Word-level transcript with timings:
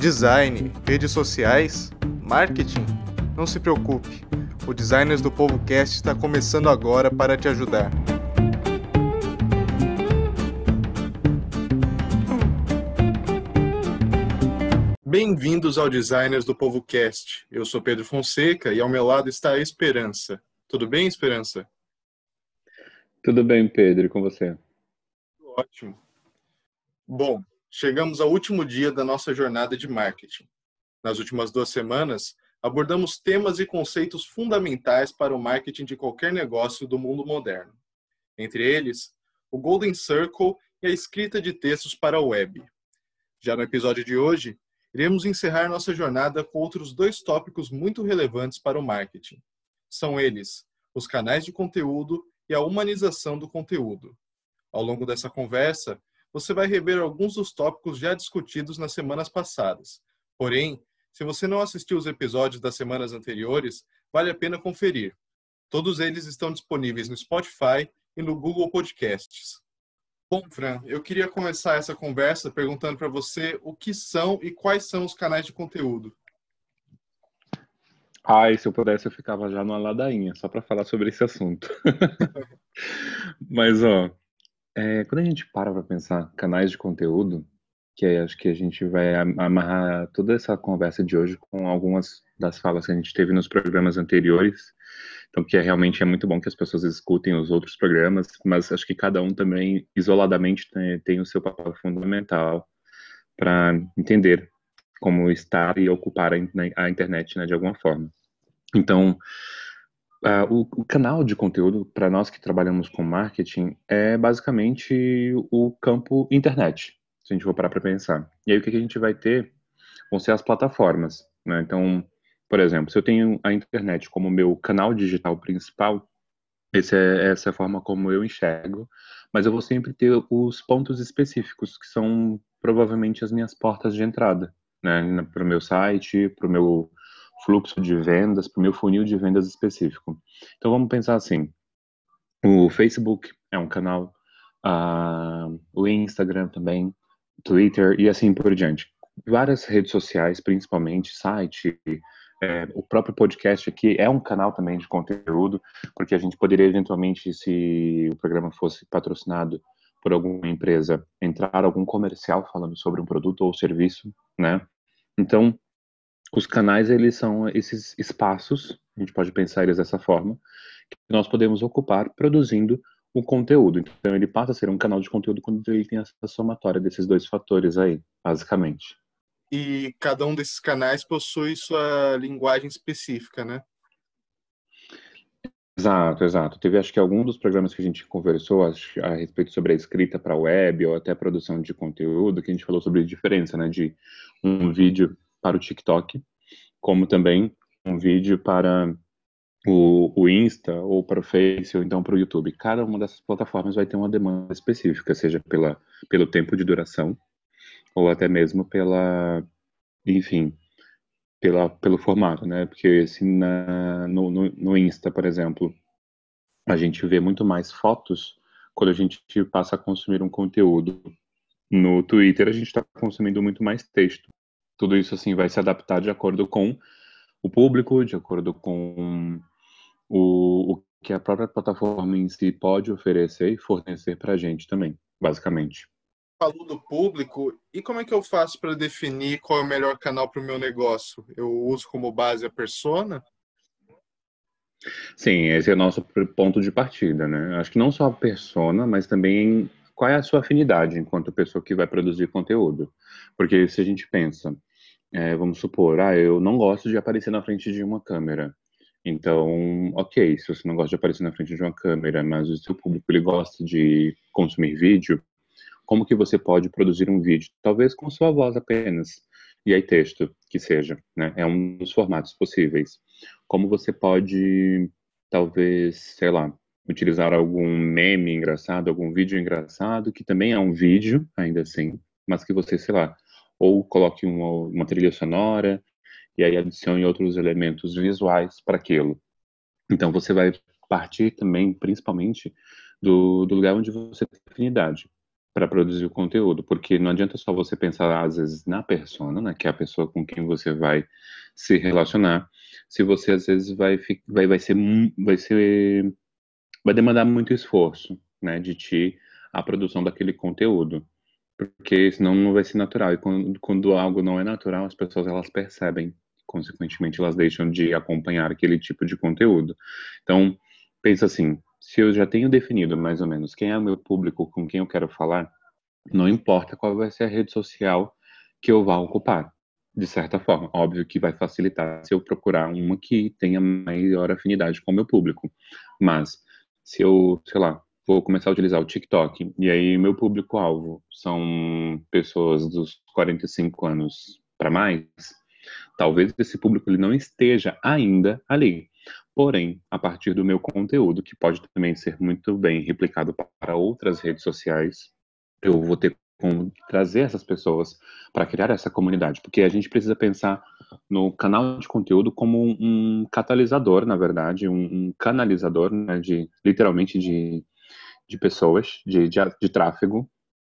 Design, 0.00 0.72
redes 0.86 1.10
sociais, 1.10 1.90
marketing? 2.22 2.86
Não 3.36 3.48
se 3.48 3.58
preocupe, 3.58 4.24
o 4.64 4.72
Designers 4.72 5.20
do 5.20 5.28
Povo 5.28 5.58
Cast 5.64 5.96
está 5.96 6.14
começando 6.14 6.68
agora 6.68 7.10
para 7.10 7.36
te 7.36 7.48
ajudar. 7.48 7.90
Bem-vindos 15.04 15.76
ao 15.78 15.90
Designers 15.90 16.44
do 16.44 16.54
Povo 16.54 16.80
Cast. 16.80 17.44
Eu 17.50 17.64
sou 17.64 17.82
Pedro 17.82 18.04
Fonseca 18.04 18.72
e 18.72 18.80
ao 18.80 18.88
meu 18.88 19.04
lado 19.04 19.28
está 19.28 19.54
a 19.54 19.58
Esperança. 19.58 20.40
Tudo 20.68 20.86
bem, 20.86 21.08
Esperança? 21.08 21.66
Tudo 23.20 23.42
bem, 23.42 23.68
Pedro, 23.68 24.06
e 24.06 24.08
com 24.08 24.22
você? 24.22 24.56
Ótimo. 25.56 25.98
Bom, 27.04 27.42
chegamos 27.70 28.20
ao 28.20 28.30
último 28.30 28.64
dia 28.64 28.90
da 28.90 29.04
nossa 29.04 29.34
jornada 29.34 29.76
de 29.76 29.88
marketing. 29.88 30.48
Nas 31.02 31.18
últimas 31.18 31.50
duas 31.50 31.68
semanas, 31.68 32.34
abordamos 32.62 33.18
temas 33.18 33.58
e 33.60 33.66
conceitos 33.66 34.24
fundamentais 34.24 35.12
para 35.12 35.34
o 35.34 35.38
marketing 35.38 35.84
de 35.84 35.96
qualquer 35.96 36.32
negócio 36.32 36.86
do 36.86 36.98
mundo 36.98 37.24
moderno. 37.24 37.72
Entre 38.36 38.64
eles, 38.64 39.14
o 39.50 39.58
Golden 39.58 39.94
Circle 39.94 40.54
e 40.82 40.86
a 40.86 40.90
escrita 40.90 41.40
de 41.40 41.52
textos 41.52 41.94
para 41.94 42.16
a 42.16 42.20
web. 42.20 42.64
Já 43.40 43.56
no 43.56 43.62
episódio 43.62 44.04
de 44.04 44.16
hoje, 44.16 44.58
iremos 44.92 45.24
encerrar 45.24 45.68
nossa 45.68 45.94
jornada 45.94 46.42
com 46.42 46.58
outros 46.58 46.92
dois 46.92 47.20
tópicos 47.20 47.70
muito 47.70 48.02
relevantes 48.02 48.58
para 48.58 48.78
o 48.78 48.82
marketing. 48.82 49.42
São 49.88 50.18
eles 50.18 50.66
os 50.94 51.06
canais 51.06 51.44
de 51.44 51.52
conteúdo 51.52 52.24
e 52.48 52.54
a 52.54 52.60
humanização 52.60 53.38
do 53.38 53.48
conteúdo. 53.48 54.16
Ao 54.72 54.82
longo 54.82 55.06
dessa 55.06 55.30
conversa, 55.30 56.00
você 56.38 56.54
vai 56.54 56.66
rever 56.66 57.00
alguns 57.00 57.34
dos 57.34 57.52
tópicos 57.52 57.98
já 57.98 58.14
discutidos 58.14 58.78
nas 58.78 58.92
semanas 58.92 59.28
passadas. 59.28 60.00
Porém, 60.38 60.80
se 61.12 61.24
você 61.24 61.46
não 61.46 61.60
assistiu 61.60 61.98
os 61.98 62.06
episódios 62.06 62.60
das 62.60 62.76
semanas 62.76 63.12
anteriores, 63.12 63.84
vale 64.12 64.30
a 64.30 64.34
pena 64.34 64.58
conferir. 64.58 65.16
Todos 65.68 65.98
eles 65.98 66.26
estão 66.26 66.52
disponíveis 66.52 67.08
no 67.08 67.16
Spotify 67.16 67.90
e 68.16 68.22
no 68.22 68.38
Google 68.38 68.70
Podcasts. 68.70 69.60
Bom, 70.30 70.42
Fran, 70.50 70.80
eu 70.84 71.02
queria 71.02 71.26
começar 71.26 71.76
essa 71.76 71.94
conversa 71.94 72.50
perguntando 72.50 72.96
para 72.96 73.08
você 73.08 73.58
o 73.62 73.74
que 73.74 73.92
são 73.92 74.38
e 74.42 74.50
quais 74.50 74.88
são 74.88 75.04
os 75.04 75.14
canais 75.14 75.44
de 75.44 75.52
conteúdo. 75.52 76.14
Ai, 78.22 78.58
se 78.58 78.68
eu 78.68 78.72
pudesse, 78.72 79.06
eu 79.06 79.10
ficava 79.10 79.50
já 79.50 79.64
numa 79.64 79.78
ladainha, 79.78 80.34
só 80.34 80.48
para 80.48 80.60
falar 80.60 80.84
sobre 80.84 81.08
esse 81.08 81.24
assunto. 81.24 81.68
Mas, 83.50 83.82
ó, 83.82 84.10
é, 84.78 85.04
quando 85.04 85.22
a 85.22 85.24
gente 85.24 85.44
para 85.50 85.72
para 85.72 85.82
pensar 85.82 86.30
canais 86.36 86.70
de 86.70 86.78
conteúdo, 86.78 87.44
que 87.96 88.06
é, 88.06 88.20
acho 88.20 88.38
que 88.38 88.48
a 88.48 88.54
gente 88.54 88.84
vai 88.84 89.12
amarrar 89.16 90.06
toda 90.12 90.34
essa 90.34 90.56
conversa 90.56 91.02
de 91.02 91.16
hoje 91.16 91.36
com 91.50 91.66
algumas 91.66 92.22
das 92.38 92.60
falas 92.60 92.86
que 92.86 92.92
a 92.92 92.94
gente 92.94 93.12
teve 93.12 93.32
nos 93.32 93.48
programas 93.48 93.98
anteriores. 93.98 94.72
Então, 95.30 95.42
que 95.44 95.56
é, 95.56 95.60
realmente 95.60 96.00
é 96.00 96.06
muito 96.06 96.28
bom 96.28 96.40
que 96.40 96.48
as 96.48 96.54
pessoas 96.54 96.84
escutem 96.84 97.34
os 97.34 97.50
outros 97.50 97.76
programas, 97.76 98.28
mas 98.44 98.70
acho 98.70 98.86
que 98.86 98.94
cada 98.94 99.20
um 99.20 99.30
também, 99.30 99.86
isoladamente, 99.96 100.70
tem, 100.70 101.00
tem 101.00 101.20
o 101.20 101.26
seu 101.26 101.42
papel 101.42 101.74
fundamental 101.82 102.64
para 103.36 103.74
entender 103.96 104.48
como 105.00 105.28
estar 105.28 105.76
e 105.76 105.88
ocupar 105.88 106.32
a, 106.32 106.36
a 106.76 106.88
internet 106.88 107.36
né, 107.36 107.46
de 107.46 107.54
alguma 107.54 107.74
forma. 107.74 108.08
Então, 108.74 109.18
uh, 110.24 110.52
o, 110.52 110.60
o, 110.76 110.84
canal 110.84 111.22
de 111.24 111.36
conteúdo, 111.36 111.84
para 111.84 112.10
nós 112.10 112.30
que 112.30 112.40
trabalhamos 112.40 112.88
com 112.88 113.02
marketing, 113.02 113.76
é 113.86 114.16
basicamente 114.16 115.34
o 115.50 115.72
campo 115.80 116.28
internet, 116.30 116.94
se 117.24 117.32
a 117.32 117.34
gente 117.34 117.44
for 117.44 117.54
parar 117.54 117.68
para 117.68 117.80
pensar. 117.80 118.30
E 118.46 118.52
aí, 118.52 118.58
o 118.58 118.62
que 118.62 118.70
a 118.70 118.80
gente 118.80 118.98
vai 118.98 119.14
ter 119.14 119.52
vão 120.10 120.18
ser 120.18 120.32
as 120.32 120.42
plataformas. 120.42 121.24
Né? 121.44 121.60
Então, 121.60 122.04
por 122.48 122.60
exemplo, 122.60 122.90
se 122.90 122.98
eu 122.98 123.02
tenho 123.02 123.38
a 123.44 123.52
internet 123.52 124.08
como 124.08 124.30
meu 124.30 124.56
canal 124.56 124.94
digital 124.94 125.36
principal, 125.36 126.08
é, 126.74 126.78
essa 126.78 127.48
é 127.48 127.50
a 127.50 127.52
forma 127.52 127.80
como 127.80 128.12
eu 128.12 128.24
enxergo, 128.24 128.88
mas 129.32 129.46
eu 129.46 129.52
vou 129.52 129.60
sempre 129.60 129.92
ter 129.92 130.12
os 130.30 130.60
pontos 130.62 131.00
específicos, 131.00 131.78
que 131.78 131.86
são 131.86 132.40
provavelmente 132.60 133.24
as 133.24 133.32
minhas 133.32 133.54
portas 133.54 133.94
de 133.94 134.02
entrada, 134.02 134.54
né, 134.82 135.26
para 135.32 135.42
o 135.42 135.46
meu 135.46 135.60
site, 135.60 136.28
para 136.30 136.46
o 136.46 136.50
meu 136.50 136.90
fluxo 137.44 137.80
de 137.80 137.94
vendas, 137.96 138.48
para 138.48 138.60
o 138.60 138.62
meu 138.62 138.72
funil 138.72 139.04
de 139.04 139.16
vendas 139.16 139.46
específico. 139.46 140.20
Então 140.56 140.70
vamos 140.70 140.88
pensar 140.88 141.14
assim: 141.14 141.52
o 142.44 142.68
Facebook 142.70 143.30
é 143.52 143.58
um 143.58 143.68
canal, 143.68 144.12
uh, 144.64 145.60
o 145.72 145.86
Instagram 145.86 146.48
também, 146.48 146.94
Twitter 147.44 147.98
e 147.98 148.08
assim 148.08 148.32
por 148.32 148.54
diante. 148.54 148.86
Várias 149.26 149.64
redes 149.64 149.90
sociais, 149.90 150.40
principalmente 150.40 151.16
site, 151.16 151.80
é, 152.42 152.68
o 152.72 152.82
próprio 152.82 153.14
podcast 153.14 153.68
aqui 153.68 153.96
é 153.98 154.08
um 154.08 154.20
canal 154.20 154.52
também 154.52 154.78
de 154.78 154.86
conteúdo, 154.86 155.60
porque 155.94 156.14
a 156.14 156.18
gente 156.18 156.36
poderia 156.36 156.66
eventualmente, 156.66 157.32
se 157.34 158.08
o 158.12 158.16
programa 158.16 158.52
fosse 158.52 158.86
patrocinado 158.86 159.60
por 160.00 160.12
alguma 160.12 160.48
empresa, 160.48 161.04
entrar 161.20 161.64
algum 161.64 161.84
comercial 161.84 162.48
falando 162.52 162.76
sobre 162.76 163.00
um 163.00 163.04
produto 163.04 163.40
ou 163.40 163.52
serviço, 163.52 164.14
né? 164.38 164.60
Então, 165.18 165.58
os 166.32 166.46
canais, 166.46 166.90
eles 166.90 167.16
são 167.16 167.48
esses 167.48 167.94
espaços, 167.98 168.78
a 168.96 169.00
gente 169.00 169.12
pode 169.12 169.32
pensar 169.32 169.62
eles 169.62 169.76
dessa 169.78 169.98
forma, 169.98 170.38
que 170.90 170.96
nós 171.10 171.28
podemos 171.28 171.62
ocupar 171.62 172.10
produzindo 172.10 172.80
o 173.14 173.22
conteúdo. 173.22 173.80
Então, 173.80 174.14
ele 174.14 174.26
passa 174.26 174.52
a 174.52 174.54
ser 174.54 174.68
um 174.68 174.78
canal 174.78 175.00
de 175.00 175.10
conteúdo 175.10 175.40
quando 175.40 175.66
ele 175.68 175.84
tem 175.84 175.98
essa 175.98 176.14
somatória 176.26 176.80
desses 176.80 177.06
dois 177.06 177.26
fatores 177.26 177.78
aí, 177.78 178.00
basicamente. 178.22 178.96
E 179.50 179.94
cada 179.98 180.26
um 180.26 180.34
desses 180.34 180.60
canais 180.60 181.04
possui 181.04 181.56
sua 181.56 182.16
linguagem 182.18 182.68
específica, 182.68 183.44
né? 183.44 183.62
Exato, 185.78 186.24
exato. 186.24 186.58
Teve 186.58 186.76
acho 186.76 186.92
que 186.92 186.98
algum 186.98 187.24
dos 187.24 187.38
programas 187.38 187.72
que 187.72 187.80
a 187.80 187.84
gente 187.84 188.04
conversou 188.04 188.66
acho, 188.66 189.00
a 189.00 189.14
respeito 189.14 189.52
sobre 189.52 189.72
a 189.72 189.76
escrita 189.76 190.18
para 190.18 190.36
web 190.36 190.84
ou 190.84 190.96
até 190.96 191.12
a 191.12 191.16
produção 191.16 191.62
de 191.62 191.72
conteúdo, 191.72 192.42
que 192.42 192.50
a 192.50 192.54
gente 192.54 192.64
falou 192.64 192.80
sobre 192.80 193.00
a 193.00 193.06
diferença, 193.06 193.56
né, 193.56 193.68
de 193.68 193.94
um 194.42 194.72
vídeo 194.72 195.16
para 195.40 195.56
o 195.56 195.60
TikTok, 195.60 196.22
como 196.80 197.06
também 197.06 197.52
um 197.84 197.98
vídeo 197.98 198.38
para 198.38 198.94
o, 199.66 200.12
o 200.16 200.28
Insta, 200.28 200.74
ou 200.74 201.02
para 201.02 201.20
o 201.20 201.22
Face, 201.22 201.76
ou 201.76 201.82
então 201.82 202.02
para 202.02 202.14
o 202.14 202.18
YouTube. 202.18 202.52
Cada 202.52 202.84
uma 202.84 202.98
dessas 202.98 203.20
plataformas 203.20 203.74
vai 203.74 203.86
ter 203.86 203.96
uma 203.96 204.08
demanda 204.08 204.52
específica, 204.52 205.14
seja 205.14 205.40
pela, 205.48 205.80
pelo 206.08 206.26
tempo 206.26 206.56
de 206.56 206.64
duração, 206.64 207.16
ou 207.94 208.08
até 208.08 208.28
mesmo 208.28 208.64
pela, 208.64 209.44
enfim, 210.06 210.56
pela, 211.40 211.68
pelo 211.68 211.98
formato, 211.98 212.46
né? 212.46 212.66
Porque 212.66 213.06
se 213.06 213.24
na, 213.24 214.06
no, 214.08 214.30
no, 214.30 214.50
no 214.50 214.76
Insta, 214.76 215.10
por 215.10 215.24
exemplo, 215.24 215.74
a 216.66 216.76
gente 216.76 217.04
vê 217.06 217.20
muito 217.20 217.44
mais 217.44 217.72
fotos 217.72 218.38
quando 218.74 218.90
a 218.90 218.94
gente 218.94 219.20
passa 219.50 219.74
a 219.76 219.78
consumir 219.78 220.22
um 220.22 220.28
conteúdo. 220.28 221.02
No 221.70 222.02
Twitter, 222.02 222.48
a 222.48 222.52
gente 222.52 222.68
está 222.68 222.82
consumindo 222.94 223.42
muito 223.42 223.62
mais 223.62 223.82
texto 223.82 224.28
tudo 224.78 224.96
isso 224.96 225.14
assim 225.14 225.34
vai 225.34 225.48
se 225.48 225.58
adaptar 225.58 226.00
de 226.00 226.08
acordo 226.08 226.46
com 226.46 226.78
o 227.42 227.50
público, 227.50 228.04
de 228.04 228.16
acordo 228.16 228.54
com 228.54 229.40
o, 230.08 230.72
o 230.72 230.82
que 231.02 231.12
a 231.12 231.20
própria 231.20 231.48
plataforma 231.48 232.16
em 232.16 232.28
si 232.28 232.50
pode 232.50 232.90
oferecer 232.90 233.52
e 233.52 233.58
fornecer 233.58 234.16
para 234.16 234.32
a 234.32 234.36
gente 234.36 234.66
também, 234.66 234.98
basicamente. 235.20 235.88
Falou 236.40 236.64
do 236.64 236.80
público, 236.80 237.52
e 237.74 237.82
como 237.82 238.00
é 238.00 238.04
que 238.04 238.14
eu 238.14 238.22
faço 238.22 238.60
para 238.60 238.74
definir 238.74 239.40
qual 239.40 239.58
é 239.58 239.62
o 239.62 239.66
melhor 239.66 239.98
canal 239.98 240.30
para 240.30 240.40
o 240.40 240.44
meu 240.44 240.58
negócio? 240.58 241.24
Eu 241.36 241.50
uso 241.50 241.88
como 241.90 242.12
base 242.12 242.46
a 242.46 242.50
persona? 242.50 243.22
Sim, 245.16 245.46
esse 245.46 245.68
é 245.68 245.74
o 245.74 245.76
nosso 245.76 246.00
ponto 246.36 246.60
de 246.60 246.70
partida, 246.70 247.26
né? 247.26 247.56
Acho 247.56 247.72
que 247.72 247.78
não 247.78 247.90
só 247.90 248.06
a 248.06 248.12
persona, 248.12 248.86
mas 248.86 249.08
também 249.08 249.68
qual 249.94 250.08
é 250.08 250.14
a 250.14 250.22
sua 250.22 250.38
afinidade 250.38 250.96
enquanto 250.96 251.32
pessoa 251.32 251.62
que 251.62 251.74
vai 251.74 251.88
produzir 251.88 252.28
conteúdo. 252.28 252.92
Porque 253.36 253.66
se 253.66 253.80
a 253.80 253.84
gente 253.84 254.08
pensa, 254.08 254.56
é, 255.12 255.34
vamos 255.36 255.58
supor, 255.58 256.00
ah, 256.00 256.16
eu 256.16 256.40
não 256.40 256.56
gosto 256.56 256.88
de 256.88 256.96
aparecer 256.96 257.30
na 257.30 257.42
frente 257.42 257.72
de 257.72 257.82
uma 257.82 258.00
câmera. 258.00 258.54
Então, 259.04 259.90
ok, 259.94 260.36
se 260.38 260.48
você 260.48 260.66
não 260.68 260.74
gosta 260.76 260.90
de 260.90 260.96
aparecer 260.96 261.22
na 261.22 261.32
frente 261.32 261.54
de 261.54 261.62
uma 261.62 261.72
câmera, 261.72 262.22
mas 262.22 262.48
o 262.50 262.56
seu 262.56 262.74
público 262.74 263.06
ele 263.10 263.20
gosta 263.20 263.64
de 263.64 264.14
consumir 264.32 264.74
vídeo, 264.74 265.22
como 265.86 266.04
que 266.04 266.14
você 266.14 266.38
pode 266.38 266.68
produzir 266.68 267.08
um 267.08 267.20
vídeo? 267.20 267.48
Talvez 267.62 267.94
com 267.94 268.10
sua 268.10 268.30
voz 268.30 268.56
apenas, 268.56 269.22
e 269.64 269.72
aí 269.72 269.82
texto, 269.82 270.30
que 270.50 270.58
seja, 270.58 270.98
né? 271.16 271.32
É 271.36 271.46
um 271.46 271.78
dos 271.78 271.92
formatos 271.92 272.34
possíveis. 272.34 272.98
Como 273.46 273.68
você 273.68 273.92
pode, 273.92 274.90
talvez, 275.30 276.14
sei 276.16 276.30
lá, 276.30 276.52
utilizar 276.88 277.32
algum 277.32 277.66
meme 277.66 278.34
engraçado, 278.34 278.88
algum 278.88 279.12
vídeo 279.12 279.38
engraçado, 279.38 280.12
que 280.12 280.24
também 280.24 280.52
é 280.52 280.58
um 280.58 280.72
vídeo, 280.72 281.26
ainda 281.36 281.62
assim, 281.62 281.98
mas 282.26 282.44
que 282.44 282.52
você, 282.52 282.78
sei 282.78 282.94
lá, 282.94 283.16
ou 283.58 283.84
coloque 283.84 284.26
uma, 284.26 284.68
uma 284.68 284.86
trilha 284.86 285.12
sonora 285.12 285.82
e 286.36 286.44
aí 286.44 286.56
adicione 286.56 287.04
outros 287.04 287.36
elementos 287.36 287.94
visuais 287.96 288.60
para 288.64 288.76
aquilo. 288.76 289.20
Então 289.90 290.12
você 290.12 290.32
vai 290.32 290.52
partir 290.88 291.32
também, 291.32 291.72
principalmente, 291.74 292.54
do, 293.02 293.46
do 293.46 293.54
lugar 293.56 293.74
onde 293.74 293.90
você 293.90 294.26
tem 294.26 294.40
afinidade. 294.50 295.10
para 295.54 295.66
produzir 295.68 296.06
o 296.06 296.10
conteúdo, 296.10 296.62
porque 296.62 296.98
não 296.98 297.10
adianta 297.10 297.36
só 297.36 297.52
você 297.52 297.76
pensar 297.76 298.24
às 298.24 298.36
vezes 298.36 298.64
na 298.66 298.82
persona, 298.82 299.40
né, 299.40 299.54
que 299.58 299.66
é 299.66 299.70
a 299.70 299.74
pessoa 299.74 300.06
com 300.10 300.24
quem 300.24 300.46
você 300.46 300.72
vai 300.72 301.04
se 301.54 301.76
relacionar, 301.78 302.48
se 302.88 303.02
você 303.02 303.32
às 303.32 303.46
vezes 303.46 303.76
vai 303.76 303.98
vai 304.26 304.46
vai 304.46 304.58
ser 304.58 304.76
vai 305.18 305.36
ser 305.36 306.14
vai 306.84 306.94
demandar 306.94 307.24
muito 307.24 307.52
esforço, 307.52 308.20
né, 308.42 308.58
de 308.60 308.74
ti 308.74 309.18
a 309.52 309.62
produção 309.62 310.04
daquele 310.04 310.32
conteúdo, 310.32 311.06
porque 311.58 312.12
senão 312.12 312.34
não 312.34 312.52
vai 312.52 312.64
ser 312.64 312.78
natural. 312.78 313.12
E 313.12 313.18
quando, 313.18 313.58
quando 313.60 313.92
algo 313.94 314.22
não 314.22 314.38
é 314.38 314.44
natural, 314.44 314.86
as 314.86 314.94
pessoas 314.94 315.26
elas 315.26 315.50
percebem, 315.50 316.14
consequentemente 316.46 317.20
elas 317.20 317.34
deixam 317.34 317.68
de 317.70 317.92
acompanhar 317.92 318.50
aquele 318.52 318.78
tipo 318.78 319.04
de 319.04 319.16
conteúdo. 319.16 319.76
Então 320.22 320.56
pensa 321.02 321.26
assim, 321.26 321.58
se 321.80 322.00
eu 322.00 322.12
já 322.12 322.26
tenho 322.26 322.48
definido 322.48 322.96
mais 322.96 323.20
ou 323.20 323.26
menos 323.26 323.54
quem 323.54 323.70
é 323.70 323.78
o 323.78 323.82
meu 323.82 323.96
público, 323.96 324.48
com 324.50 324.66
quem 324.68 324.78
eu 324.78 324.86
quero 324.86 325.08
falar, 325.08 325.50
não 326.12 326.28
importa 326.28 326.76
qual 326.76 326.96
vai 326.96 327.10
ser 327.10 327.24
a 327.24 327.28
rede 327.28 327.52
social 327.52 328.14
que 328.62 328.70
eu 328.70 328.84
vá 328.84 328.96
ocupar. 328.98 329.52
De 329.94 330.06
certa 330.06 330.38
forma, 330.38 330.70
óbvio 330.72 331.04
que 331.04 331.18
vai 331.18 331.32
facilitar 331.32 332.04
se 332.04 332.14
eu 332.14 332.20
procurar 332.20 332.72
uma 332.72 332.96
que 332.96 333.34
tenha 333.38 333.60
maior 333.60 334.30
afinidade 334.30 334.80
com 334.80 334.92
o 334.92 334.94
meu 334.94 335.04
público. 335.04 335.50
Mas 336.00 336.38
se 336.84 337.02
eu, 337.02 337.42
sei 337.46 337.60
lá, 337.60 337.82
vou 338.08 338.22
começar 338.22 338.48
a 338.48 338.54
utilizar 338.54 338.80
o 338.80 338.86
TikTok. 338.86 339.52
E 339.58 339.70
aí 339.70 339.98
meu 339.98 340.14
público-alvo 340.14 341.02
são 341.12 342.02
pessoas 342.10 342.66
dos 342.66 343.02
45 343.12 343.86
anos 343.86 344.40
para 344.56 344.70
mais, 344.70 345.04
talvez 345.98 346.32
esse 346.38 346.56
público 346.56 346.88
ele 346.88 346.96
não 346.96 347.12
esteja 347.12 347.78
ainda 347.84 348.40
ali. 348.48 348.88
Porém, 349.34 349.82
a 349.90 349.98
partir 349.98 350.32
do 350.32 350.44
meu 350.44 350.58
conteúdo, 350.58 351.22
que 351.22 351.36
pode 351.36 351.60
também 351.74 351.94
ser 351.94 352.16
muito 352.18 352.56
bem 352.56 352.82
replicado 352.82 353.36
para 353.60 353.76
outras 353.76 354.20
redes 354.20 354.42
sociais, 354.42 355.10
eu 355.62 355.80
vou 355.82 355.96
ter 355.96 356.16
como 356.40 356.72
trazer 356.88 357.20
essas 357.20 357.42
pessoas 357.42 357.98
para 358.32 358.46
criar 358.46 358.70
essa 358.70 358.88
comunidade, 358.88 359.40
porque 359.42 359.60
a 359.60 359.68
gente 359.68 359.88
precisa 359.88 360.14
pensar 360.16 360.62
no 361.10 361.30
canal 361.32 361.78
de 361.78 361.88
conteúdo 361.88 362.32
como 362.32 362.64
um, 362.80 363.26
catalisador, 363.30 364.06
na 364.06 364.16
verdade, 364.16 364.68
um, 364.68 364.84
um 365.08 365.14
canalizador, 365.18 365.92
né, 365.92 366.20
de 366.20 366.48
literalmente 366.64 367.18
de, 367.18 367.64
de 368.28 368.38
pessoas, 368.38 369.00
de, 369.06 369.28
de, 369.28 369.40
de 369.60 369.68
tráfego 369.68 370.28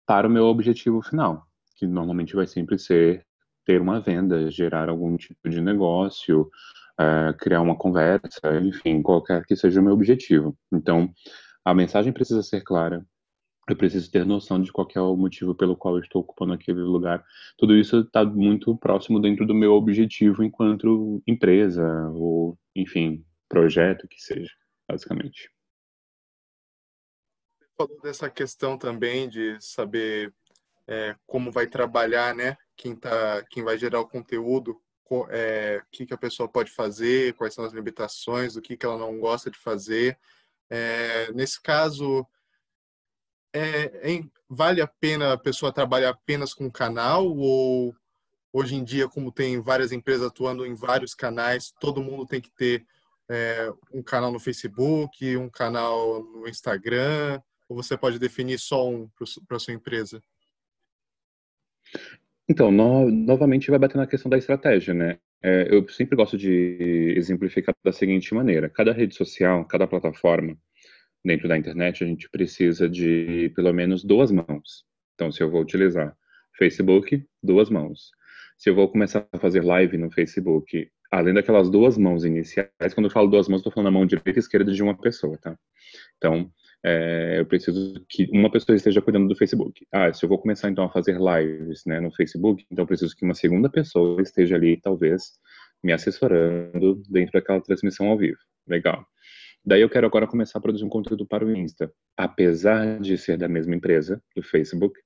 para 0.05 0.27
o 0.27 0.31
meu 0.31 0.45
objetivo 0.45 1.01
final, 1.01 1.45
que 1.75 1.85
normalmente 1.85 2.35
vai 2.35 2.47
sempre 2.47 2.77
ser 2.77 3.25
ter 3.65 3.79
uma 3.79 3.99
venda, 3.99 4.49
gerar 4.49 4.89
algum 4.89 5.15
tipo 5.17 5.49
de 5.49 5.61
negócio, 5.61 6.49
é, 6.99 7.33
criar 7.33 7.61
uma 7.61 7.75
conversa, 7.75 8.59
enfim, 8.63 9.01
qualquer 9.01 9.45
que 9.45 9.55
seja 9.55 9.79
o 9.79 9.83
meu 9.83 9.93
objetivo. 9.93 10.57
Então, 10.71 11.11
a 11.63 11.73
mensagem 11.73 12.11
precisa 12.11 12.41
ser 12.41 12.61
clara, 12.61 13.05
eu 13.69 13.75
preciso 13.75 14.11
ter 14.11 14.25
noção 14.25 14.61
de 14.61 14.71
qual 14.71 14.87
é 14.95 14.99
o 14.99 15.15
motivo 15.15 15.55
pelo 15.55 15.75
qual 15.77 15.95
eu 15.95 16.01
estou 16.01 16.21
ocupando 16.21 16.53
aquele 16.53 16.81
lugar. 16.81 17.23
Tudo 17.57 17.77
isso 17.77 17.99
está 17.99 18.25
muito 18.25 18.75
próximo 18.77 19.19
dentro 19.19 19.45
do 19.45 19.53
meu 19.53 19.73
objetivo 19.73 20.43
enquanto 20.43 21.21
empresa, 21.27 22.09
ou, 22.09 22.57
enfim, 22.75 23.23
projeto 23.47 24.07
que 24.07 24.19
seja, 24.21 24.51
basicamente. 24.89 25.49
Falou 27.87 28.01
dessa 28.01 28.29
questão 28.29 28.77
também 28.77 29.27
de 29.27 29.57
saber 29.59 30.33
é, 30.87 31.15
como 31.25 31.51
vai 31.51 31.65
trabalhar, 31.65 32.35
né? 32.35 32.57
Quem, 32.75 32.95
tá, 32.95 33.43
quem 33.49 33.63
vai 33.63 33.77
gerar 33.77 33.99
o 34.01 34.07
conteúdo 34.07 34.79
é, 35.29 35.81
o 35.83 35.91
que, 35.91 36.05
que 36.05 36.13
a 36.13 36.17
pessoa 36.17 36.47
pode 36.47 36.71
fazer, 36.71 37.33
quais 37.33 37.53
são 37.53 37.65
as 37.65 37.73
limitações, 37.73 38.55
o 38.55 38.61
que, 38.61 38.77
que 38.77 38.85
ela 38.85 38.97
não 38.97 39.19
gosta 39.19 39.49
de 39.51 39.57
fazer. 39.57 40.17
É, 40.69 41.31
nesse 41.33 41.61
caso, 41.61 42.25
é, 43.51 44.13
é, 44.13 44.23
vale 44.47 44.81
a 44.81 44.87
pena 44.87 45.33
a 45.33 45.37
pessoa 45.37 45.73
trabalhar 45.73 46.11
apenas 46.11 46.53
com 46.53 46.67
o 46.67 46.71
canal 46.71 47.27
ou 47.27 47.93
hoje 48.53 48.75
em 48.75 48.83
dia, 48.83 49.09
como 49.09 49.31
tem 49.31 49.59
várias 49.59 49.91
empresas 49.91 50.27
atuando 50.27 50.65
em 50.65 50.75
vários 50.75 51.13
canais, 51.13 51.73
todo 51.79 52.03
mundo 52.03 52.25
tem 52.25 52.39
que 52.39 52.51
ter 52.51 52.85
é, 53.29 53.73
um 53.93 54.03
canal 54.03 54.31
no 54.31 54.39
Facebook, 54.39 55.35
um 55.35 55.49
canal 55.49 56.23
no 56.23 56.47
Instagram, 56.47 57.41
ou 57.71 57.75
você 57.75 57.97
pode 57.97 58.19
definir 58.19 58.59
só 58.59 58.89
um 58.89 59.09
para 59.47 59.55
a 59.55 59.59
sua 59.59 59.73
empresa? 59.73 60.21
Então, 62.49 62.69
no, 62.69 63.09
novamente 63.09 63.69
vai 63.69 63.79
bater 63.79 63.97
na 63.97 64.05
questão 64.05 64.29
da 64.29 64.37
estratégia, 64.37 64.93
né? 64.93 65.17
É, 65.41 65.73
eu 65.73 65.87
sempre 65.87 66.17
gosto 66.17 66.37
de 66.37 67.13
exemplificar 67.15 67.73
da 67.81 67.93
seguinte 67.93 68.33
maneira: 68.33 68.69
cada 68.69 68.91
rede 68.91 69.15
social, 69.15 69.63
cada 69.65 69.87
plataforma 69.87 70.57
dentro 71.23 71.47
da 71.47 71.57
internet, 71.57 72.03
a 72.03 72.07
gente 72.07 72.29
precisa 72.29 72.89
de 72.89 73.49
pelo 73.55 73.71
menos 73.71 74.03
duas 74.03 74.31
mãos. 74.31 74.85
Então, 75.15 75.31
se 75.31 75.41
eu 75.41 75.49
vou 75.49 75.61
utilizar 75.61 76.13
Facebook, 76.57 77.25
duas 77.41 77.69
mãos. 77.69 78.11
Se 78.57 78.69
eu 78.69 78.75
vou 78.75 78.89
começar 78.89 79.25
a 79.31 79.39
fazer 79.39 79.63
live 79.63 79.97
no 79.97 80.11
Facebook, 80.11 80.91
além 81.09 81.33
daquelas 81.33 81.69
duas 81.69 81.97
mãos 81.97 82.25
iniciais, 82.25 82.93
quando 82.93 83.05
eu 83.05 83.11
falo 83.11 83.29
duas 83.29 83.47
mãos, 83.47 83.59
estou 83.59 83.71
falando 83.71 83.87
a 83.87 83.91
mão 83.91 84.05
direita 84.05 84.37
e 84.37 84.39
esquerda 84.39 84.73
de 84.73 84.83
uma 84.83 84.97
pessoa, 84.97 85.37
tá? 85.37 85.57
Então, 86.17 86.51
é, 86.83 87.39
eu 87.39 87.45
preciso 87.45 88.03
que 88.09 88.27
uma 88.31 88.51
pessoa 88.51 88.75
esteja 88.75 89.01
cuidando 89.01 89.27
do 89.27 89.35
Facebook. 89.35 89.85
Ah, 89.91 90.11
se 90.11 90.25
eu 90.25 90.29
vou 90.29 90.39
começar 90.39 90.69
então 90.69 90.83
a 90.83 90.89
fazer 90.89 91.17
lives 91.19 91.83
né, 91.85 91.99
no 91.99 92.11
Facebook, 92.11 92.65
então 92.71 92.83
eu 92.83 92.87
preciso 92.87 93.15
que 93.15 93.23
uma 93.23 93.35
segunda 93.35 93.69
pessoa 93.69 94.21
esteja 94.21 94.55
ali, 94.55 94.79
talvez, 94.81 95.33
me 95.83 95.93
assessorando 95.93 97.01
dentro 97.09 97.33
daquela 97.33 97.61
transmissão 97.61 98.07
ao 98.07 98.17
vivo. 98.17 98.39
Legal. 98.67 99.05
Daí 99.63 99.81
eu 99.81 99.89
quero 99.89 100.07
agora 100.07 100.25
começar 100.25 100.57
a 100.57 100.61
produzir 100.61 100.83
um 100.83 100.89
conteúdo 100.89 101.25
para 101.25 101.45
o 101.45 101.55
Insta. 101.55 101.91
Apesar 102.17 102.99
de 102.99 103.15
ser 103.17 103.37
da 103.37 103.47
mesma 103.47 103.75
empresa, 103.75 104.21
do 104.35 104.41
Facebook, 104.41 104.99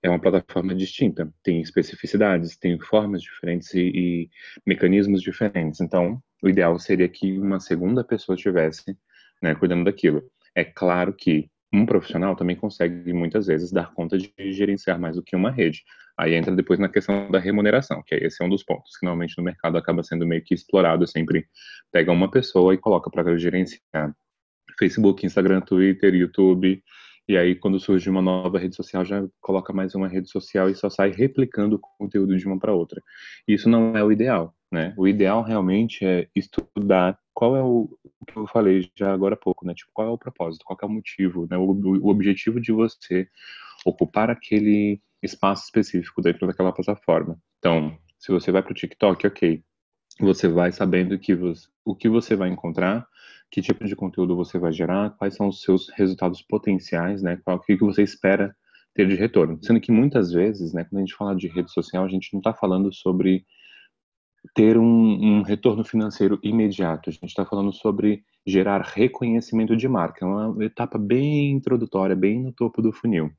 é 0.00 0.08
uma 0.08 0.20
plataforma 0.20 0.74
distinta. 0.74 1.28
Tem 1.42 1.60
especificidades, 1.60 2.56
tem 2.56 2.78
formas 2.78 3.20
diferentes 3.22 3.74
e, 3.74 3.80
e 3.80 4.30
mecanismos 4.64 5.22
diferentes. 5.22 5.80
Então, 5.80 6.22
o 6.40 6.48
ideal 6.48 6.78
seria 6.78 7.08
que 7.08 7.36
uma 7.36 7.58
segunda 7.58 8.04
pessoa 8.04 8.36
estivesse 8.36 8.96
né, 9.42 9.54
cuidando 9.56 9.84
daquilo. 9.84 10.22
É 10.56 10.64
claro 10.64 11.12
que 11.12 11.50
um 11.72 11.84
profissional 11.84 12.34
também 12.34 12.56
consegue 12.56 13.12
muitas 13.12 13.46
vezes 13.46 13.70
dar 13.70 13.92
conta 13.92 14.16
de 14.16 14.32
gerenciar 14.52 14.98
mais 14.98 15.16
do 15.16 15.22
que 15.22 15.36
uma 15.36 15.50
rede. 15.50 15.82
Aí 16.16 16.34
entra 16.34 16.54
depois 16.54 16.78
na 16.78 16.88
questão 16.88 17.30
da 17.30 17.38
remuneração, 17.38 18.02
que 18.06 18.14
esse 18.14 18.42
é 18.42 18.46
um 18.46 18.48
dos 18.48 18.62
pontos 18.62 18.96
que 18.96 19.04
normalmente 19.04 19.36
no 19.36 19.44
mercado 19.44 19.76
acaba 19.76 20.02
sendo 20.02 20.26
meio 20.26 20.42
que 20.42 20.54
explorado, 20.54 21.06
sempre 21.06 21.46
pega 21.92 22.10
uma 22.10 22.30
pessoa 22.30 22.72
e 22.72 22.78
coloca 22.78 23.10
para 23.10 23.36
gerenciar 23.36 24.14
Facebook, 24.78 25.26
Instagram, 25.26 25.60
Twitter, 25.60 26.14
YouTube, 26.14 26.82
e 27.28 27.36
aí 27.36 27.54
quando 27.54 27.78
surge 27.78 28.08
uma 28.08 28.22
nova 28.22 28.58
rede 28.58 28.76
social 28.76 29.04
já 29.04 29.26
coloca 29.40 29.72
mais 29.72 29.94
uma 29.94 30.08
rede 30.08 30.30
social 30.30 30.70
e 30.70 30.74
só 30.74 30.88
sai 30.88 31.10
replicando 31.10 31.76
o 31.76 31.80
conteúdo 31.98 32.36
de 32.36 32.46
uma 32.46 32.58
para 32.58 32.72
outra. 32.72 33.02
Isso 33.46 33.68
não 33.68 33.94
é 33.96 34.02
o 34.02 34.10
ideal, 34.10 34.54
né? 34.72 34.94
O 34.96 35.06
ideal 35.06 35.42
realmente 35.42 36.04
é 36.04 36.28
estudar 36.34 37.18
qual 37.36 37.54
é 37.54 37.62
o, 37.62 37.90
o, 38.02 38.26
que 38.26 38.34
eu 38.34 38.46
falei 38.46 38.90
já 38.96 39.12
agora 39.12 39.34
há 39.34 39.36
pouco, 39.36 39.66
né? 39.66 39.74
Tipo, 39.74 39.90
qual 39.92 40.08
é 40.08 40.10
o 40.10 40.16
propósito, 40.16 40.64
qual 40.64 40.78
é 40.82 40.86
o 40.86 40.88
motivo, 40.88 41.46
né? 41.50 41.58
O, 41.58 41.70
o 41.70 42.08
objetivo 42.08 42.58
de 42.58 42.72
você 42.72 43.28
ocupar 43.84 44.30
aquele 44.30 45.02
espaço 45.22 45.64
específico 45.64 46.22
dentro 46.22 46.46
daquela 46.46 46.72
plataforma. 46.72 47.38
Então, 47.58 47.98
se 48.18 48.32
você 48.32 48.50
vai 48.50 48.62
para 48.62 48.72
o 48.72 48.74
TikTok, 48.74 49.26
ok, 49.26 49.62
você 50.18 50.48
vai 50.48 50.72
sabendo 50.72 51.18
que 51.18 51.34
você, 51.34 51.68
o 51.84 51.94
que 51.94 52.08
você 52.08 52.34
vai 52.34 52.48
encontrar, 52.48 53.06
que 53.50 53.60
tipo 53.60 53.84
de 53.84 53.94
conteúdo 53.94 54.34
você 54.34 54.58
vai 54.58 54.72
gerar, 54.72 55.10
quais 55.10 55.34
são 55.34 55.48
os 55.48 55.60
seus 55.60 55.90
resultados 55.90 56.40
potenciais, 56.40 57.22
né? 57.22 57.38
Qual, 57.44 57.58
o 57.58 57.60
que 57.60 57.76
você 57.76 58.02
espera 58.02 58.56
ter 58.94 59.06
de 59.06 59.14
retorno. 59.14 59.58
Sendo 59.62 59.78
que 59.78 59.92
muitas 59.92 60.32
vezes, 60.32 60.72
né, 60.72 60.84
quando 60.84 60.96
a 60.96 61.04
gente 61.04 61.14
fala 61.14 61.36
de 61.36 61.48
rede 61.48 61.70
social, 61.70 62.02
a 62.02 62.08
gente 62.08 62.32
não 62.32 62.40
está 62.40 62.54
falando 62.54 62.90
sobre 62.94 63.44
ter 64.54 64.78
um, 64.78 64.84
um, 64.84 65.42
retorno 65.42 65.84
financeiro 65.84 66.38
imediato. 66.42 67.10
A 67.10 67.12
gente 67.12 67.26
está 67.26 67.44
falando 67.44 67.72
sobre 67.72 68.24
gerar 68.46 68.82
reconhecimento 68.82 69.76
de 69.76 69.88
marca. 69.88 70.24
É 70.24 70.28
uma 70.28 70.64
etapa 70.64 70.98
bem 70.98 71.50
introdutória, 71.50 72.14
bem 72.14 72.42
no 72.42 72.52
topo 72.52 72.82
do 72.82 72.92
funil, 72.92 73.30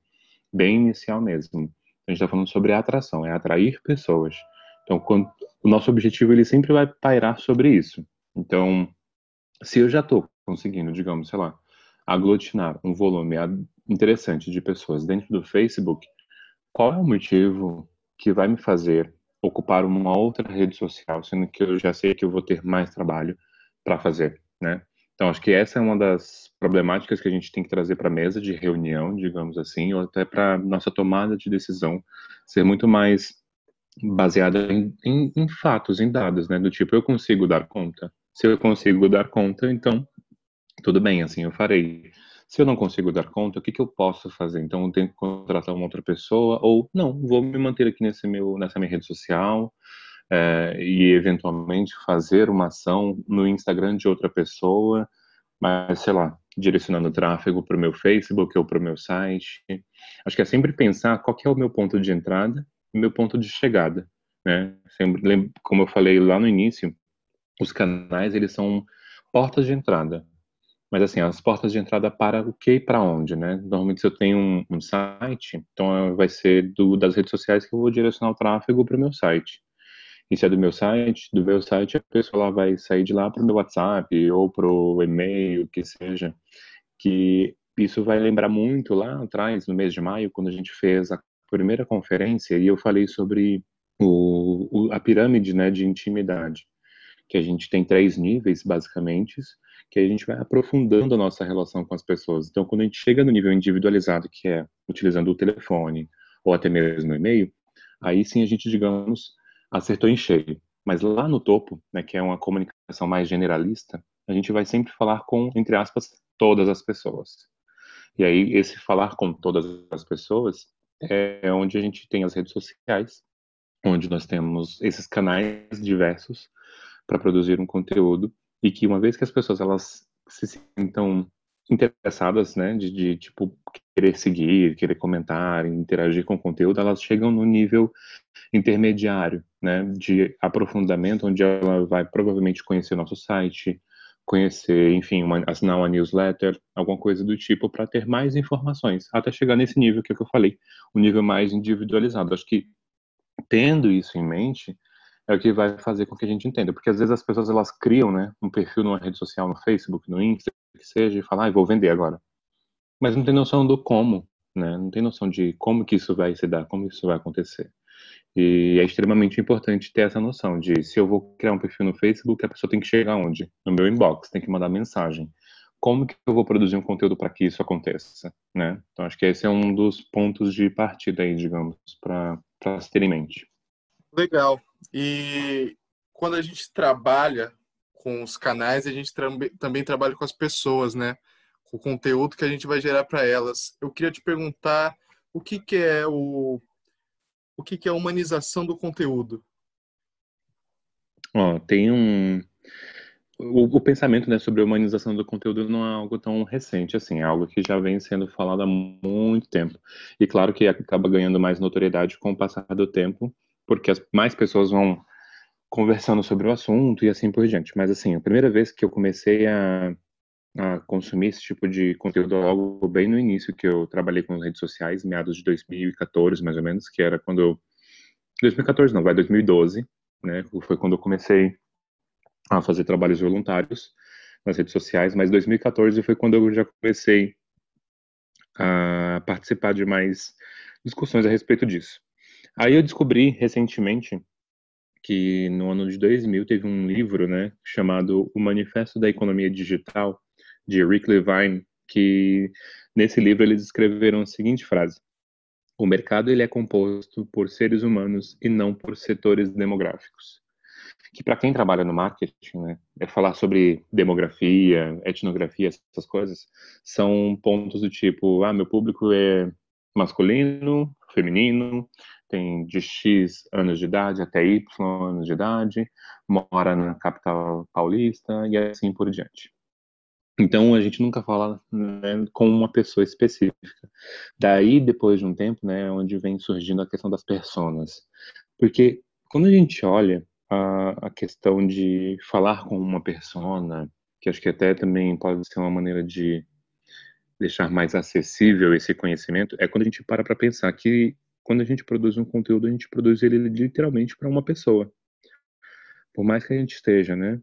bem 0.52 0.76
inicial 0.78 1.22
mesmo. 1.22 1.72
A 2.08 2.12
gente 2.12 2.22
está 2.22 2.28
falando 2.28 2.50
sobre 2.50 2.74
atração, 2.74 3.26
é 3.26 3.32
atrair 3.32 3.82
pessoas. 3.84 4.36
Então, 4.84 5.00
quando, 5.00 5.30
o 5.64 5.70
nosso 5.70 5.92
objetivo 5.92 6.32
ele 6.32 6.46
sempre 6.46 6.72
vai 6.72 6.88
pairar 6.88 7.40
sobre 7.40 7.70
isso. 7.70 8.06
Então, 8.36 8.88
se 9.64 9.80
eu 9.80 9.90
já 9.90 10.00
estou 10.00 10.30
conseguindo, 10.46 10.92
digamos, 10.92 11.28
sei 11.28 11.38
lá, 11.38 11.54
aglutinar 12.06 12.80
um 12.84 12.94
volume 12.94 13.36
interessante 13.90 14.50
de 14.50 14.62
pessoas 14.62 15.06
dentro 15.06 15.28
do 15.30 15.44
Facebook, 15.44 16.08
qual 16.72 16.94
é 16.94 16.98
o 16.98 17.04
motivo 17.04 17.90
que 18.18 18.32
vai 18.32 18.48
me 18.48 18.58
fazer 18.58 19.14
ocupar 19.48 19.86
uma 19.86 20.18
outra 20.18 20.52
rede 20.52 20.76
social, 20.76 21.24
sendo 21.24 21.48
que 21.48 21.64
eu 21.64 21.80
já 21.80 21.94
sei 21.94 22.14
que 22.14 22.26
eu 22.26 22.32
vou 22.32 22.42
ter 22.42 22.64
mais 22.64 22.90
trabalho 22.90 23.38
para 23.84 23.98
fazer, 23.98 24.42
né? 24.62 24.82
Então, 25.14 25.30
acho 25.30 25.42
que 25.42 25.52
essa 25.52 25.80
é 25.80 25.82
uma 25.82 25.98
das 25.98 26.52
problemáticas 26.60 27.20
que 27.20 27.28
a 27.28 27.32
gente 27.32 27.52
tem 27.52 27.64
que 27.64 27.70
trazer 27.70 27.96
para 27.96 28.08
a 28.08 28.12
mesa 28.12 28.40
de 28.40 28.54
reunião, 28.54 29.16
digamos 29.16 29.58
assim, 29.58 29.92
ou 29.92 30.02
até 30.02 30.24
para 30.24 30.60
nossa 30.60 30.92
tomada 30.92 31.36
de 31.36 31.50
decisão 31.50 32.04
ser 32.46 32.64
muito 32.64 32.88
mais 32.88 33.34
baseada 34.04 34.72
em, 34.72 34.94
em, 35.04 35.32
em, 35.36 35.50
fatos, 35.50 36.00
em 36.00 36.12
dados, 36.12 36.48
né? 36.48 36.60
Do 36.60 36.70
tipo, 36.70 36.96
eu 36.96 37.02
consigo 37.02 37.48
dar 37.48 37.68
conta. 37.68 38.12
Se 38.32 38.46
eu 38.46 38.58
consigo 38.60 39.10
dar 39.10 39.30
conta, 39.30 39.72
então 39.72 40.08
tudo 40.84 41.02
bem, 41.02 41.24
assim 41.24 41.44
eu 41.44 41.52
farei. 41.52 42.12
Se 42.48 42.62
eu 42.62 42.66
não 42.66 42.76
consigo 42.76 43.12
dar 43.12 43.30
conta, 43.30 43.60
o 43.60 43.62
que, 43.62 43.72
que 43.72 43.82
eu 43.82 43.88
posso 43.88 44.30
fazer? 44.30 44.62
Então, 44.62 44.86
eu 44.86 44.92
tenho 44.92 45.10
que 45.10 45.16
contratar 45.16 45.76
uma 45.76 45.84
outra 45.84 46.02
pessoa 46.02 46.60
ou 46.62 46.90
não, 46.94 47.20
vou 47.22 47.42
me 47.42 47.58
manter 47.58 47.88
aqui 47.88 48.02
nesse 48.02 48.26
meu, 48.26 48.58
nessa 48.58 48.80
minha 48.80 48.90
rede 48.90 49.06
social 49.06 49.74
é, 50.32 50.78
e 50.80 51.12
eventualmente 51.14 51.94
fazer 52.06 52.50
uma 52.50 52.68
ação 52.68 53.22
no 53.28 53.48
Instagram 53.48 53.98
de 53.98 54.08
outra 54.08 54.30
pessoa, 54.30 55.08
mas 55.60 56.00
sei 56.00 56.14
lá, 56.14 56.38
direcionando 56.58 57.12
tráfego 57.12 57.64
para 57.64 57.76
o 57.76 57.80
meu 57.80 57.94
Facebook 57.94 58.58
ou 58.58 58.66
para 58.66 58.80
o 58.80 58.82
meu 58.82 58.98
site. 58.98 59.64
Acho 60.26 60.36
que 60.36 60.42
é 60.42 60.46
sempre 60.46 60.74
pensar 60.74 61.20
qual 61.20 61.38
é 61.46 61.50
o 61.50 61.56
meu 61.56 61.70
ponto 61.70 62.00
de 62.00 62.12
entrada 62.12 62.66
e 62.94 63.00
meu 63.00 63.12
ponto 63.12 63.38
de 63.38 63.50
chegada, 63.50 64.08
né? 64.46 64.74
Sempre, 64.98 65.52
como 65.62 65.84
eu 65.84 65.88
falei 65.88 66.20
lá 66.20 66.40
no 66.40 66.48
início, 66.48 66.96
os 67.62 67.72
canais 67.72 68.34
eles 68.36 68.52
são 68.54 68.86
portas 69.32 69.66
de 69.66 69.74
entrada. 69.74 70.26
Mas 70.92 71.02
assim, 71.02 71.20
as 71.20 71.42
portas 71.42 71.72
de 71.72 71.80
entrada 71.80 72.10
para 72.10 72.42
o 72.42 72.54
que 72.54 72.74
e 72.74 72.80
para 72.80 73.02
onde, 73.02 73.36
né? 73.36 73.58
Normalmente 73.58 74.02
se 74.02 74.08
eu 74.08 74.12
tenho 74.12 74.38
um, 74.38 74.66
um 74.70 74.82
site, 74.82 75.62
então 75.74 76.16
vai 76.16 76.30
ser 76.30 76.72
do, 76.74 76.96
das 76.96 77.16
redes 77.16 77.30
sociais 77.32 77.66
que 77.66 77.76
eu 77.76 77.80
vou 77.80 77.92
direcionar 77.92 78.32
o 78.32 78.36
tráfego 78.36 78.86
para 78.86 78.96
o 78.96 79.00
meu 79.00 79.12
site. 79.12 79.62
E 80.30 80.38
se 80.38 80.46
é 80.46 80.50
do 80.50 80.58
meu 80.58 80.72
site, 80.72 81.30
do 81.34 81.44
meu 81.44 81.62
site 81.62 81.98
a 81.98 82.02
pessoa 82.10 82.46
lá 82.46 82.52
vai 82.52 82.78
sair 82.78 83.04
de 83.04 83.14
lá 83.14 83.30
para 83.30 83.44
o 83.44 83.46
meu 83.46 83.56
WhatsApp 83.56 84.32
ou 84.32 84.50
para 84.50 84.68
o 84.68 85.02
e-mail, 85.04 85.68
que 85.68 85.84
seja. 85.84 86.34
Que 87.00 87.56
isso 87.78 88.04
vai 88.04 88.20
lembrar 88.20 88.50
muito 88.50 88.94
lá 88.94 89.24
atrás, 89.24 89.68
no 89.68 89.74
mês 89.74 89.94
de 89.94 90.02
maio, 90.02 90.32
quando 90.32 90.48
a 90.48 90.52
gente 90.52 90.72
fez 90.74 91.12
a 91.12 91.22
primeira 91.50 91.86
conferência 91.86 92.58
e 92.58 92.68
eu 92.68 92.78
falei 92.78 93.08
sobre 93.08 93.64
o, 94.00 94.88
o, 94.88 94.92
a 94.92 95.00
pirâmide 95.00 95.54
né, 95.56 95.72
de 95.72 95.86
intimidade, 95.86 96.66
que 97.30 97.38
a 97.38 97.42
gente 97.42 97.70
tem 97.70 97.84
três 97.86 98.18
níveis, 98.18 98.64
basicamente, 98.64 99.42
que 99.90 100.00
a 100.00 100.08
gente 100.08 100.26
vai 100.26 100.38
aprofundando 100.38 101.16
a 101.16 101.18
nossa 101.18 101.46
relação 101.46 101.86
com 101.86 101.96
as 101.96 102.04
pessoas. 102.04 102.50
Então, 102.50 102.66
quando 102.66 102.82
a 102.82 102.84
gente 102.84 102.98
chega 102.98 103.24
no 103.24 103.32
nível 103.32 103.52
individualizado, 103.52 104.30
que 104.30 104.48
é 104.48 104.66
utilizando 104.88 105.32
o 105.32 105.36
telefone 105.36 106.10
ou 106.44 106.54
até 106.54 106.70
mesmo 106.70 107.12
o 107.12 107.16
e-mail, 107.16 107.52
aí 108.02 108.24
sim 108.26 108.44
a 108.44 108.46
gente, 108.46 108.70
digamos, 108.70 109.34
acertou 109.72 110.10
em 110.10 110.18
cheio. 110.18 110.62
Mas 110.86 111.02
lá 111.02 111.28
no 111.28 111.40
topo, 111.40 111.82
né, 111.92 112.04
que 112.04 112.18
é 112.18 112.22
uma 112.22 112.38
comunicação 112.38 113.08
mais 113.08 113.28
generalista, 113.28 114.04
a 114.28 114.34
gente 114.34 114.52
vai 114.52 114.66
sempre 114.66 114.94
falar 114.94 115.22
com, 115.26 115.50
entre 115.56 115.76
aspas, 115.76 116.10
todas 116.38 116.70
as 116.70 116.82
pessoas. 116.82 117.48
E 118.18 118.24
aí, 118.24 118.54
esse 118.54 118.78
falar 118.78 119.16
com 119.16 119.34
todas 119.34 119.66
as 119.92 120.04
pessoas 120.04 120.68
é 121.02 121.52
onde 121.52 121.78
a 121.78 121.82
gente 121.82 122.08
tem 122.10 122.24
as 122.24 122.34
redes 122.34 122.52
sociais, 122.52 123.22
onde 123.86 124.10
nós 124.10 124.26
temos 124.26 124.82
esses 124.82 125.06
canais 125.08 125.82
diversos 125.82 126.50
para 127.06 127.20
produzir 127.20 127.60
um 127.60 127.66
conteúdo 127.66 128.34
e 128.62 128.72
que 128.72 128.88
uma 128.88 129.00
vez 129.00 129.16
que 129.16 129.24
as 129.24 129.32
pessoas 129.32 129.60
elas 129.60 130.08
se 130.30 130.60
sintam 130.78 131.28
interessadas, 131.70 132.56
né, 132.56 132.76
de, 132.76 132.92
de, 132.92 133.18
tipo 133.18 133.58
querer 133.96 134.18
seguir, 134.18 134.76
querer 134.76 134.96
comentar, 134.96 135.66
interagir 135.66 136.24
com 136.24 136.36
o 136.36 136.40
conteúdo, 136.40 136.80
elas 136.80 137.02
chegam 137.02 137.30
no 137.32 137.44
nível 137.44 137.92
intermediário, 138.54 139.44
né, 139.62 139.84
de 139.98 140.36
aprofundamento, 140.42 141.28
onde 141.28 141.44
ela 141.44 141.86
vai 141.86 142.06
provavelmente 142.06 142.64
conhecer 142.64 142.96
nosso 142.96 143.16
site, 143.16 143.82
conhecer, 144.26 144.92
enfim, 144.94 145.24
uma, 145.24 145.44
assinar 145.48 145.78
uma 145.78 145.90
newsletter, 145.90 146.60
alguma 146.76 146.98
coisa 146.98 147.24
do 147.24 147.38
tipo, 147.38 147.70
para 147.70 147.88
ter 147.88 148.06
mais 148.06 148.36
informações, 148.36 149.08
até 149.14 149.32
chegar 149.32 149.56
nesse 149.56 149.80
nível 149.80 150.04
que, 150.04 150.14
é 150.14 150.16
que 150.16 150.22
eu 150.22 150.28
falei, 150.28 150.58
o 150.94 151.00
um 151.00 151.02
nível 151.02 151.24
mais 151.24 151.54
individualizado. 151.54 152.34
Acho 152.34 152.46
que 152.46 152.68
tendo 153.50 153.92
isso 153.92 154.18
em 154.18 154.28
mente, 154.28 154.78
é 155.28 155.36
o 155.36 155.40
que 155.40 155.52
vai 155.52 155.78
fazer 155.78 156.06
com 156.06 156.16
que 156.16 156.26
a 156.26 156.28
gente 156.28 156.48
entenda. 156.48 156.72
Porque 156.72 156.90
às 156.90 157.00
vezes 157.00 157.12
as 157.12 157.24
pessoas 157.24 157.50
elas 157.50 157.72
criam 157.72 158.12
né, 158.12 158.32
um 158.42 158.50
perfil 158.50 158.84
numa 158.84 158.98
rede 158.98 159.18
social, 159.18 159.48
no 159.48 159.56
Facebook, 159.58 160.10
no 160.10 160.22
Insta, 160.22 160.52
que 160.78 160.86
seja, 160.86 161.20
e 161.20 161.24
falam, 161.24 161.46
ah, 161.46 161.52
vou 161.52 161.66
vender 161.66 161.90
agora. 161.90 162.22
Mas 163.00 163.16
não 163.16 163.24
tem 163.24 163.34
noção 163.34 163.66
do 163.66 163.78
como, 163.78 164.28
né? 164.56 164.78
Não 164.78 164.90
tem 164.90 165.02
noção 165.02 165.30
de 165.30 165.54
como 165.54 165.86
que 165.86 165.96
isso 165.96 166.16
vai 166.16 166.36
se 166.36 166.48
dar, 166.48 166.66
como 166.66 166.88
isso 166.88 167.06
vai 167.06 167.18
acontecer. 167.18 167.72
E 168.36 168.78
é 168.80 168.84
extremamente 168.84 169.42
importante 169.42 169.92
ter 169.92 170.02
essa 170.02 170.20
noção 170.20 170.60
de 170.60 170.84
se 170.84 171.00
eu 171.00 171.08
vou 171.08 171.36
criar 171.38 171.54
um 171.54 171.60
perfil 171.60 171.86
no 171.86 171.96
Facebook, 171.96 172.46
a 172.46 172.50
pessoa 172.50 172.70
tem 172.70 172.80
que 172.80 172.88
chegar 172.88 173.16
onde? 173.16 173.52
No 173.66 173.74
meu 173.74 173.88
inbox, 173.88 174.30
tem 174.30 174.42
que 174.42 174.50
mandar 174.50 174.70
mensagem. 174.70 175.30
Como 175.80 176.06
que 176.06 176.16
eu 176.26 176.34
vou 176.34 176.46
produzir 176.46 176.76
um 176.76 176.82
conteúdo 176.82 177.16
para 177.16 177.30
que 177.30 177.46
isso 177.46 177.62
aconteça, 177.62 178.34
né? 178.54 178.82
Então 178.94 179.06
acho 179.06 179.18
que 179.18 179.26
esse 179.26 179.46
é 179.46 179.50
um 179.50 179.74
dos 179.74 180.02
pontos 180.02 180.54
de 180.54 180.70
partida 180.70 181.24
aí, 181.24 181.36
digamos, 181.36 181.78
para 182.02 182.40
se 182.80 182.90
ter 182.90 183.04
em 183.04 183.10
mente. 183.10 183.48
Legal. 184.18 184.60
E 184.92 185.78
quando 186.12 186.36
a 186.36 186.42
gente 186.42 186.74
trabalha 186.74 187.54
com 187.94 188.24
os 188.24 188.36
canais, 188.36 188.88
a 188.88 188.92
gente 188.92 189.14
também 189.60 189.84
trabalha 189.84 190.16
com 190.16 190.24
as 190.24 190.32
pessoas, 190.32 190.96
né? 190.96 191.18
Com 191.64 191.78
o 191.78 191.80
conteúdo 191.80 192.36
que 192.36 192.46
a 192.46 192.48
gente 192.48 192.66
vai 192.66 192.82
gerar 192.82 193.04
para 193.04 193.26
elas. 193.26 193.78
Eu 193.82 193.92
queria 193.92 194.12
te 194.12 194.22
perguntar 194.22 194.96
o 195.32 195.40
que, 195.40 195.60
que 195.60 195.76
é 195.76 196.08
o 196.08 196.62
o 197.56 197.64
que, 197.64 197.76
que 197.76 197.90
é 197.90 197.92
a 197.92 197.96
humanização 197.96 198.64
do 198.66 198.78
conteúdo? 198.78 199.44
Ó, 201.34 201.60
tem 201.60 201.92
um 201.92 202.42
o, 203.40 203.64
o, 203.66 203.82
pensamento 203.82 204.30
né, 204.30 204.40
sobre 204.40 204.62
a 204.62 204.66
humanização 204.66 205.16
do 205.16 205.24
conteúdo 205.24 205.70
não 205.70 205.86
é 205.86 205.94
algo 205.94 206.18
tão 206.18 206.44
recente 206.44 206.98
assim, 206.98 207.20
é 207.20 207.24
algo 207.24 207.46
que 207.46 207.62
já 207.62 207.80
vem 207.80 208.00
sendo 208.00 208.28
falado 208.28 208.64
há 208.64 208.66
muito 208.66 209.48
tempo. 209.48 209.80
E 210.20 210.26
claro 210.26 210.54
que 210.54 210.68
acaba 210.68 211.08
ganhando 211.08 211.40
mais 211.40 211.60
notoriedade 211.60 212.18
com 212.18 212.32
o 212.32 212.38
passar 212.38 212.66
do 212.70 212.88
tempo, 212.88 213.34
porque 213.68 213.92
as 213.92 214.02
mais 214.14 214.34
pessoas 214.34 214.72
vão 214.72 215.00
conversando 215.70 216.24
sobre 216.24 216.48
o 216.48 216.52
assunto 216.52 217.04
e 217.04 217.10
assim 217.10 217.32
por 217.32 217.46
diante. 217.46 217.74
Mas 217.76 217.92
assim, 217.92 218.16
a 218.16 218.22
primeira 218.22 218.50
vez 218.50 218.72
que 218.72 218.86
eu 218.86 218.90
comecei 218.90 219.46
a, 219.46 219.96
a 220.58 220.80
consumir 220.80 221.28
esse 221.28 221.42
tipo 221.42 221.68
de 221.68 221.94
conteúdo 221.96 222.36
logo 222.36 222.88
bem 222.88 223.08
no 223.08 223.20
início 223.20 223.54
que 223.56 223.68
eu 223.68 223.86
trabalhei 223.86 224.24
com 224.24 224.40
redes 224.40 224.60
sociais, 224.60 225.04
meados 225.04 225.38
de 225.38 225.44
2014 225.44 226.42
mais 226.44 226.58
ou 226.58 226.64
menos, 226.64 226.90
que 226.90 227.02
era 227.02 227.20
quando 227.20 227.42
eu 227.42 227.60
2014 228.42 228.94
não, 228.94 229.04
vai 229.04 229.14
2012, 229.14 229.86
né? 230.24 230.44
Foi 230.64 230.78
quando 230.78 230.94
eu 230.94 231.00
comecei 231.00 231.56
a 232.50 232.62
fazer 232.62 232.84
trabalhos 232.86 233.20
voluntários 233.20 233.94
nas 234.46 234.58
redes 234.58 234.72
sociais, 234.72 235.14
mas 235.14 235.30
2014 235.30 236.02
foi 236.04 236.16
quando 236.16 236.36
eu 236.36 236.54
já 236.54 236.64
comecei 236.64 237.36
a 238.56 239.22
participar 239.26 239.74
de 239.74 239.86
mais 239.86 240.34
discussões 240.86 241.26
a 241.26 241.30
respeito 241.30 241.66
disso. 241.66 242.00
Aí 242.58 242.74
eu 242.74 242.82
descobri 242.82 243.30
recentemente 243.30 244.20
que 245.04 245.48
no 245.50 245.70
ano 245.70 245.88
de 245.88 245.98
2000 245.98 246.44
teve 246.44 246.66
um 246.66 246.88
livro, 246.88 247.28
né, 247.28 247.52
chamado 247.64 248.32
O 248.34 248.40
Manifesto 248.40 249.00
da 249.00 249.08
Economia 249.08 249.48
Digital, 249.48 250.20
de 250.68 250.84
Rick 250.84 251.08
Levine, 251.08 251.64
que 251.88 252.52
nesse 252.96 253.22
livro 253.22 253.44
eles 253.44 253.62
escreveram 253.62 254.22
a 254.22 254.26
seguinte 254.26 254.66
frase: 254.66 255.00
O 255.78 255.86
mercado 255.86 256.32
ele 256.32 256.42
é 256.42 256.48
composto 256.48 257.28
por 257.32 257.48
seres 257.48 257.84
humanos 257.84 258.36
e 258.42 258.50
não 258.50 258.74
por 258.74 258.98
setores 258.98 259.52
demográficos. 259.52 260.42
Que 261.14 261.24
para 261.24 261.38
quem 261.38 261.54
trabalha 261.54 261.84
no 261.84 261.94
marketing, 261.94 262.58
né, 262.58 262.80
é 263.00 263.06
falar 263.06 263.36
sobre 263.36 263.86
demografia, 263.94 265.00
etnografia, 265.06 265.68
essas 265.70 266.08
coisas, 266.08 266.48
são 266.84 267.40
pontos 267.42 267.82
do 267.82 267.90
tipo, 267.90 268.44
ah, 268.44 268.52
meu 268.52 268.66
público 268.66 269.14
é 269.14 269.52
masculino, 269.96 270.96
feminino, 271.14 271.90
tem 272.30 272.66
de 272.66 272.82
X 272.82 273.48
anos 273.54 273.80
de 273.80 273.86
idade 273.86 274.22
até 274.22 274.46
Y 274.46 274.64
anos 275.10 275.26
de 275.26 275.34
idade, 275.34 275.92
mora 276.28 276.76
na 276.76 276.96
capital 276.96 277.68
paulista 277.74 278.48
e 278.48 278.58
assim 278.58 278.94
por 278.94 279.10
diante. 279.10 279.52
Então 280.40 280.76
a 280.76 280.82
gente 280.82 281.02
nunca 281.02 281.24
fala 281.24 281.60
né, 281.72 282.26
com 282.32 282.48
uma 282.48 282.72
pessoa 282.72 283.04
específica. 283.04 283.90
Daí 284.38 284.80
depois 284.80 285.20
de 285.20 285.26
um 285.26 285.34
tempo, 285.34 285.66
né, 285.66 285.90
onde 285.92 286.18
vem 286.18 286.38
surgindo 286.38 286.82
a 286.82 286.90
questão 286.90 287.10
das 287.10 287.24
personas, 287.24 288.04
porque 288.60 289.02
quando 289.30 289.48
a 289.48 289.52
gente 289.52 289.84
olha 289.86 290.24
a, 290.50 291.08
a 291.08 291.10
questão 291.10 291.66
de 291.66 292.18
falar 292.30 292.66
com 292.66 292.78
uma 292.78 293.04
persona, 293.04 293.90
que 294.22 294.30
acho 294.30 294.42
que 294.42 294.50
até 294.50 294.74
também 294.74 295.18
pode 295.18 295.42
ser 295.48 295.60
uma 295.60 295.72
maneira 295.72 296.04
de 296.04 296.46
deixar 297.40 297.70
mais 297.70 297.94
acessível 297.96 298.74
esse 298.74 298.94
conhecimento, 298.94 299.56
é 299.60 299.68
quando 299.68 299.84
a 299.84 299.86
gente 299.86 300.04
para 300.04 300.24
para 300.24 300.36
pensar 300.36 300.72
que 300.74 301.16
quando 301.48 301.62
a 301.62 301.64
gente 301.64 301.86
produz 301.86 302.18
um 302.18 302.26
conteúdo, 302.26 302.68
a 302.68 302.70
gente 302.70 302.90
produz 302.90 303.24
ele 303.24 303.38
literalmente 303.38 304.18
para 304.18 304.28
uma 304.28 304.44
pessoa. 304.44 304.92
Por 306.14 306.26
mais 306.26 306.46
que 306.46 306.54
a 306.54 306.58
gente 306.58 306.76
esteja, 306.76 307.16
né? 307.16 307.40